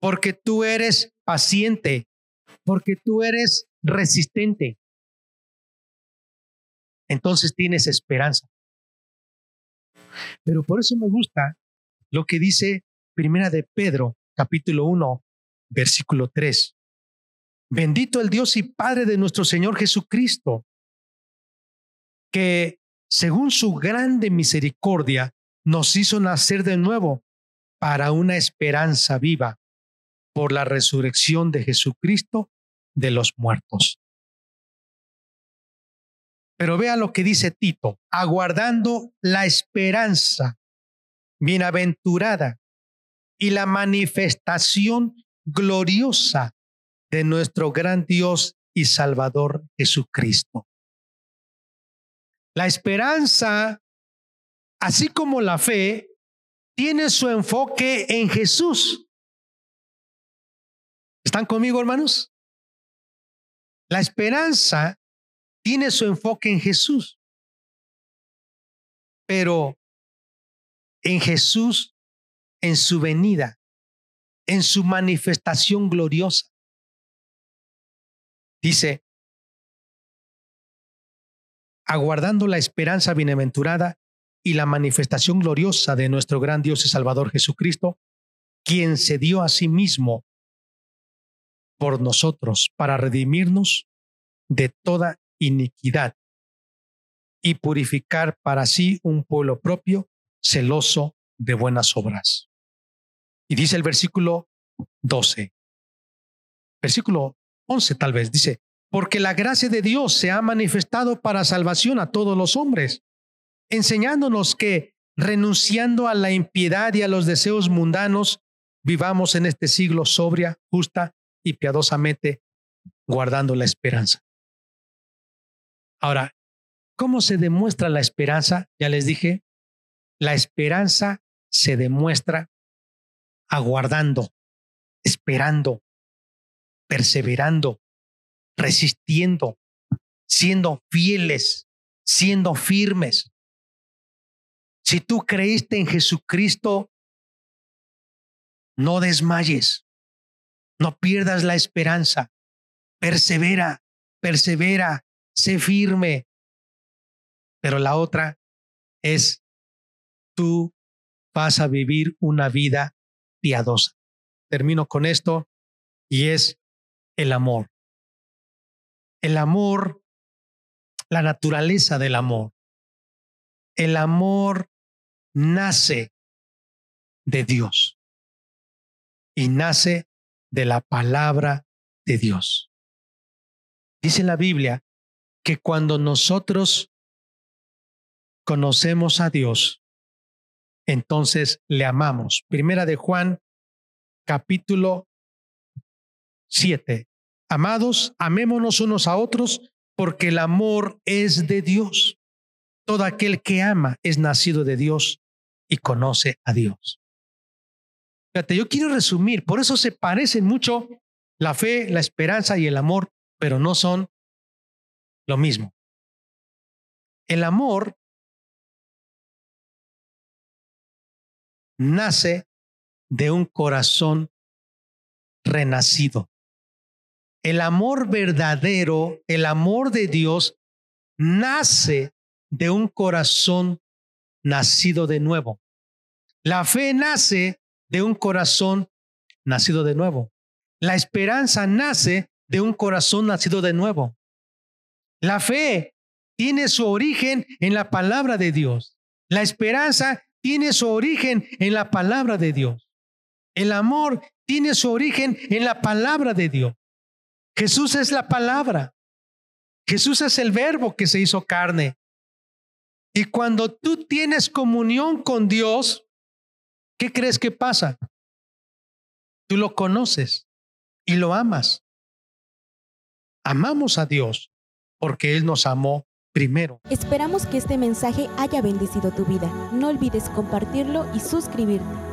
porque 0.00 0.32
tú 0.32 0.64
eres 0.64 1.12
paciente, 1.24 2.06
porque 2.64 2.94
tú 2.96 3.22
eres 3.22 3.69
resistente. 3.82 4.78
Entonces 7.08 7.54
tienes 7.54 7.86
esperanza. 7.86 8.48
Pero 10.44 10.62
por 10.62 10.80
eso 10.80 10.96
me 10.96 11.08
gusta 11.08 11.56
lo 12.10 12.24
que 12.24 12.38
dice 12.38 12.84
Primera 13.14 13.50
de 13.50 13.64
Pedro, 13.74 14.16
capítulo 14.36 14.86
1, 14.86 15.24
versículo 15.70 16.28
3. 16.28 16.76
Bendito 17.70 18.20
el 18.20 18.30
Dios 18.30 18.56
y 18.56 18.64
Padre 18.64 19.06
de 19.06 19.16
nuestro 19.16 19.44
Señor 19.44 19.76
Jesucristo, 19.76 20.66
que 22.32 22.80
según 23.08 23.50
su 23.50 23.74
grande 23.74 24.30
misericordia 24.30 25.34
nos 25.64 25.94
hizo 25.96 26.20
nacer 26.20 26.64
de 26.64 26.76
nuevo 26.76 27.24
para 27.78 28.12
una 28.12 28.36
esperanza 28.36 29.18
viva 29.18 29.58
por 30.32 30.52
la 30.52 30.64
resurrección 30.64 31.50
de 31.50 31.64
Jesucristo 31.64 32.50
de 33.00 33.10
los 33.10 33.32
muertos. 33.36 33.98
Pero 36.58 36.76
vea 36.76 36.96
lo 36.96 37.12
que 37.12 37.24
dice 37.24 37.50
Tito, 37.50 37.98
aguardando 38.12 39.12
la 39.22 39.46
esperanza 39.46 40.58
bienaventurada 41.40 42.58
y 43.38 43.50
la 43.50 43.64
manifestación 43.64 45.16
gloriosa 45.46 46.52
de 47.10 47.24
nuestro 47.24 47.72
gran 47.72 48.04
Dios 48.04 48.56
y 48.74 48.84
Salvador 48.84 49.64
Jesucristo. 49.78 50.66
La 52.54 52.66
esperanza, 52.66 53.80
así 54.82 55.08
como 55.08 55.40
la 55.40 55.56
fe, 55.56 56.08
tiene 56.76 57.08
su 57.08 57.28
enfoque 57.30 58.06
en 58.08 58.28
Jesús. 58.28 59.06
¿Están 61.24 61.46
conmigo, 61.46 61.80
hermanos? 61.80 62.32
La 63.90 63.98
esperanza 63.98 65.00
tiene 65.64 65.90
su 65.90 66.04
enfoque 66.04 66.50
en 66.50 66.60
Jesús. 66.60 67.18
Pero 69.26 69.78
en 71.02 71.20
Jesús, 71.20 71.96
en 72.60 72.76
su 72.76 73.00
venida, 73.00 73.58
en 74.46 74.62
su 74.62 74.84
manifestación 74.84 75.90
gloriosa. 75.90 76.46
Dice, 78.62 79.02
aguardando 81.86 82.46
la 82.46 82.58
esperanza 82.58 83.14
bienaventurada 83.14 83.98
y 84.44 84.54
la 84.54 84.66
manifestación 84.66 85.40
gloriosa 85.40 85.96
de 85.96 86.08
nuestro 86.08 86.38
gran 86.38 86.62
Dios 86.62 86.84
y 86.84 86.88
Salvador 86.88 87.30
Jesucristo, 87.30 87.98
quien 88.64 88.96
se 88.96 89.18
dio 89.18 89.42
a 89.42 89.48
sí 89.48 89.68
mismo 89.68 90.24
por 91.80 92.02
nosotros 92.02 92.70
para 92.76 92.98
redimirnos 92.98 93.88
de 94.50 94.68
toda 94.84 95.18
iniquidad 95.40 96.14
y 97.42 97.54
purificar 97.54 98.38
para 98.42 98.66
sí 98.66 99.00
un 99.02 99.24
pueblo 99.24 99.60
propio 99.60 100.10
celoso 100.44 101.16
de 101.38 101.54
buenas 101.54 101.96
obras. 101.96 102.50
Y 103.48 103.54
dice 103.54 103.76
el 103.76 103.82
versículo 103.82 104.50
12, 105.00 105.54
versículo 106.82 107.38
11 107.66 107.94
tal 107.94 108.12
vez, 108.12 108.30
dice, 108.30 108.60
porque 108.90 109.18
la 109.18 109.32
gracia 109.32 109.70
de 109.70 109.80
Dios 109.80 110.12
se 110.12 110.30
ha 110.30 110.42
manifestado 110.42 111.22
para 111.22 111.46
salvación 111.46 111.98
a 111.98 112.10
todos 112.10 112.36
los 112.36 112.56
hombres, 112.56 113.04
enseñándonos 113.70 114.54
que 114.54 114.92
renunciando 115.16 116.08
a 116.08 116.14
la 116.14 116.30
impiedad 116.30 116.92
y 116.92 117.00
a 117.02 117.08
los 117.08 117.24
deseos 117.24 117.70
mundanos, 117.70 118.40
vivamos 118.84 119.34
en 119.34 119.46
este 119.46 119.66
siglo 119.66 120.04
sobria, 120.04 120.58
justa 120.70 121.14
y 121.44 121.54
piadosamente, 121.54 122.42
guardando 123.06 123.54
la 123.54 123.64
esperanza. 123.64 124.20
Ahora, 126.00 126.34
¿cómo 126.96 127.20
se 127.20 127.36
demuestra 127.36 127.88
la 127.88 128.00
esperanza? 128.00 128.68
Ya 128.78 128.88
les 128.88 129.06
dije, 129.06 129.42
la 130.18 130.34
esperanza 130.34 131.22
se 131.50 131.76
demuestra 131.76 132.50
aguardando, 133.48 134.32
esperando, 135.04 135.82
perseverando, 136.88 137.80
resistiendo, 138.56 139.58
siendo 140.28 140.82
fieles, 140.90 141.66
siendo 142.06 142.54
firmes. 142.54 143.30
Si 144.84 145.00
tú 145.00 145.20
creíste 145.20 145.78
en 145.78 145.86
Jesucristo, 145.86 146.90
no 148.76 149.00
desmayes, 149.00 149.84
no 150.80 150.98
pierdas 150.98 151.44
la 151.44 151.54
esperanza, 151.54 152.32
persevera, 153.00 153.82
persevera, 154.20 155.04
sé 155.36 155.58
firme. 155.58 156.26
Pero 157.62 157.78
la 157.78 157.96
otra 157.96 158.38
es 159.04 159.44
tú 160.34 160.74
vas 161.34 161.60
a 161.60 161.68
vivir 161.68 162.16
una 162.18 162.48
vida 162.48 162.96
piadosa. 163.42 163.92
Termino 164.50 164.86
con 164.86 165.04
esto 165.04 165.48
y 166.10 166.28
es 166.28 166.58
el 167.16 167.32
amor. 167.32 167.70
El 169.22 169.36
amor, 169.36 170.02
la 171.10 171.20
naturaleza 171.20 171.98
del 171.98 172.14
amor. 172.14 172.52
El 173.76 173.96
amor 173.96 174.70
nace 175.34 176.12
de 177.26 177.44
Dios 177.44 177.98
y 179.36 179.48
nace 179.48 180.09
de 180.50 180.64
la 180.64 180.80
palabra 180.80 181.66
de 182.06 182.18
Dios. 182.18 182.70
Dice 184.02 184.22
la 184.22 184.36
Biblia 184.36 184.82
que 185.44 185.58
cuando 185.58 185.98
nosotros 185.98 186.90
conocemos 188.44 189.20
a 189.20 189.30
Dios, 189.30 189.82
entonces 190.86 191.60
le 191.68 191.84
amamos. 191.84 192.44
Primera 192.48 192.86
de 192.86 192.96
Juan, 192.96 193.38
capítulo 194.26 195.06
7. 196.48 197.06
Amados, 197.48 198.14
amémonos 198.18 198.80
unos 198.80 199.06
a 199.06 199.16
otros 199.16 199.70
porque 199.96 200.28
el 200.28 200.38
amor 200.38 201.00
es 201.04 201.46
de 201.46 201.62
Dios. 201.62 202.16
Todo 202.86 203.04
aquel 203.04 203.42
que 203.42 203.62
ama 203.62 203.96
es 204.02 204.18
nacido 204.18 204.64
de 204.64 204.76
Dios 204.76 205.20
y 205.68 205.76
conoce 205.76 206.40
a 206.44 206.52
Dios. 206.52 206.99
Fíjate, 208.32 208.56
yo 208.56 208.68
quiero 208.68 208.88
resumir, 208.90 209.44
por 209.44 209.60
eso 209.60 209.76
se 209.76 209.92
parecen 209.92 210.44
mucho 210.44 210.88
la 211.38 211.54
fe, 211.54 211.88
la 211.90 212.00
esperanza 212.00 212.58
y 212.58 212.66
el 212.66 212.76
amor, 212.76 213.12
pero 213.38 213.58
no 213.58 213.74
son 213.74 214.08
lo 215.26 215.36
mismo. 215.36 215.74
El 217.28 217.44
amor 217.44 217.96
nace 221.78 222.46
de 223.10 223.30
un 223.30 223.46
corazón 223.46 224.30
renacido. 225.44 226.30
El 227.42 227.60
amor 227.60 228.08
verdadero, 228.08 229.22
el 229.26 229.46
amor 229.46 229.90
de 229.90 230.06
Dios, 230.06 230.58
nace 231.18 232.12
de 232.50 232.70
un 232.70 232.88
corazón 232.88 233.80
nacido 234.44 235.06
de 235.06 235.20
nuevo. 235.20 235.60
La 236.44 236.64
fe 236.64 236.92
nace 236.92 237.60
de 237.90 238.02
un 238.02 238.14
corazón 238.14 238.88
nacido 239.44 239.84
de 239.84 239.94
nuevo. 239.94 240.32
La 240.80 240.94
esperanza 240.94 241.66
nace 241.66 242.30
de 242.48 242.60
un 242.60 242.72
corazón 242.72 243.26
nacido 243.26 243.60
de 243.60 243.72
nuevo. 243.72 244.16
La 245.20 245.40
fe 245.40 245.94
tiene 246.38 246.68
su 246.68 246.86
origen 246.86 247.46
en 247.60 247.74
la 247.74 247.90
palabra 247.90 248.38
de 248.38 248.52
Dios. 248.52 248.96
La 249.28 249.42
esperanza 249.42 250.24
tiene 250.42 250.72
su 250.72 250.88
origen 250.88 251.46
en 251.58 251.74
la 251.74 251.90
palabra 251.90 252.38
de 252.38 252.52
Dios. 252.52 252.88
El 253.54 253.72
amor 253.72 254.22
tiene 254.46 254.74
su 254.74 254.90
origen 254.90 255.38
en 255.50 255.64
la 255.64 255.82
palabra 255.82 256.32
de 256.32 256.48
Dios. 256.48 256.74
Jesús 257.56 257.94
es 257.94 258.10
la 258.10 258.26
palabra. 258.26 258.94
Jesús 259.86 260.22
es 260.22 260.38
el 260.38 260.50
verbo 260.50 260.96
que 260.96 261.06
se 261.06 261.20
hizo 261.20 261.42
carne. 261.42 261.96
Y 263.14 263.24
cuando 263.24 263.72
tú 263.72 264.06
tienes 264.06 264.48
comunión 264.48 265.22
con 265.22 265.48
Dios, 265.48 266.09
¿qué 267.00 267.10
crees 267.10 267.38
que 267.38 267.50
pasa? 267.50 267.98
Tú 269.48 269.56
lo 269.56 269.74
conoces 269.74 270.46
y 271.06 271.16
lo 271.16 271.34
amas. 271.34 271.82
Amamos 273.42 273.96
a 273.98 274.06
Dios 274.06 274.52
porque 274.98 275.36
Él 275.36 275.46
nos 275.46 275.66
amó 275.66 276.06
primero. 276.32 276.80
Esperamos 276.90 277.46
que 277.46 277.56
este 277.56 277.78
mensaje 277.78 278.28
haya 278.36 278.60
bendecido 278.60 279.10
tu 279.10 279.24
vida. 279.24 279.50
No 279.72 279.88
olvides 279.88 280.28
compartirlo 280.28 281.06
y 281.14 281.20
suscribirte. 281.20 282.09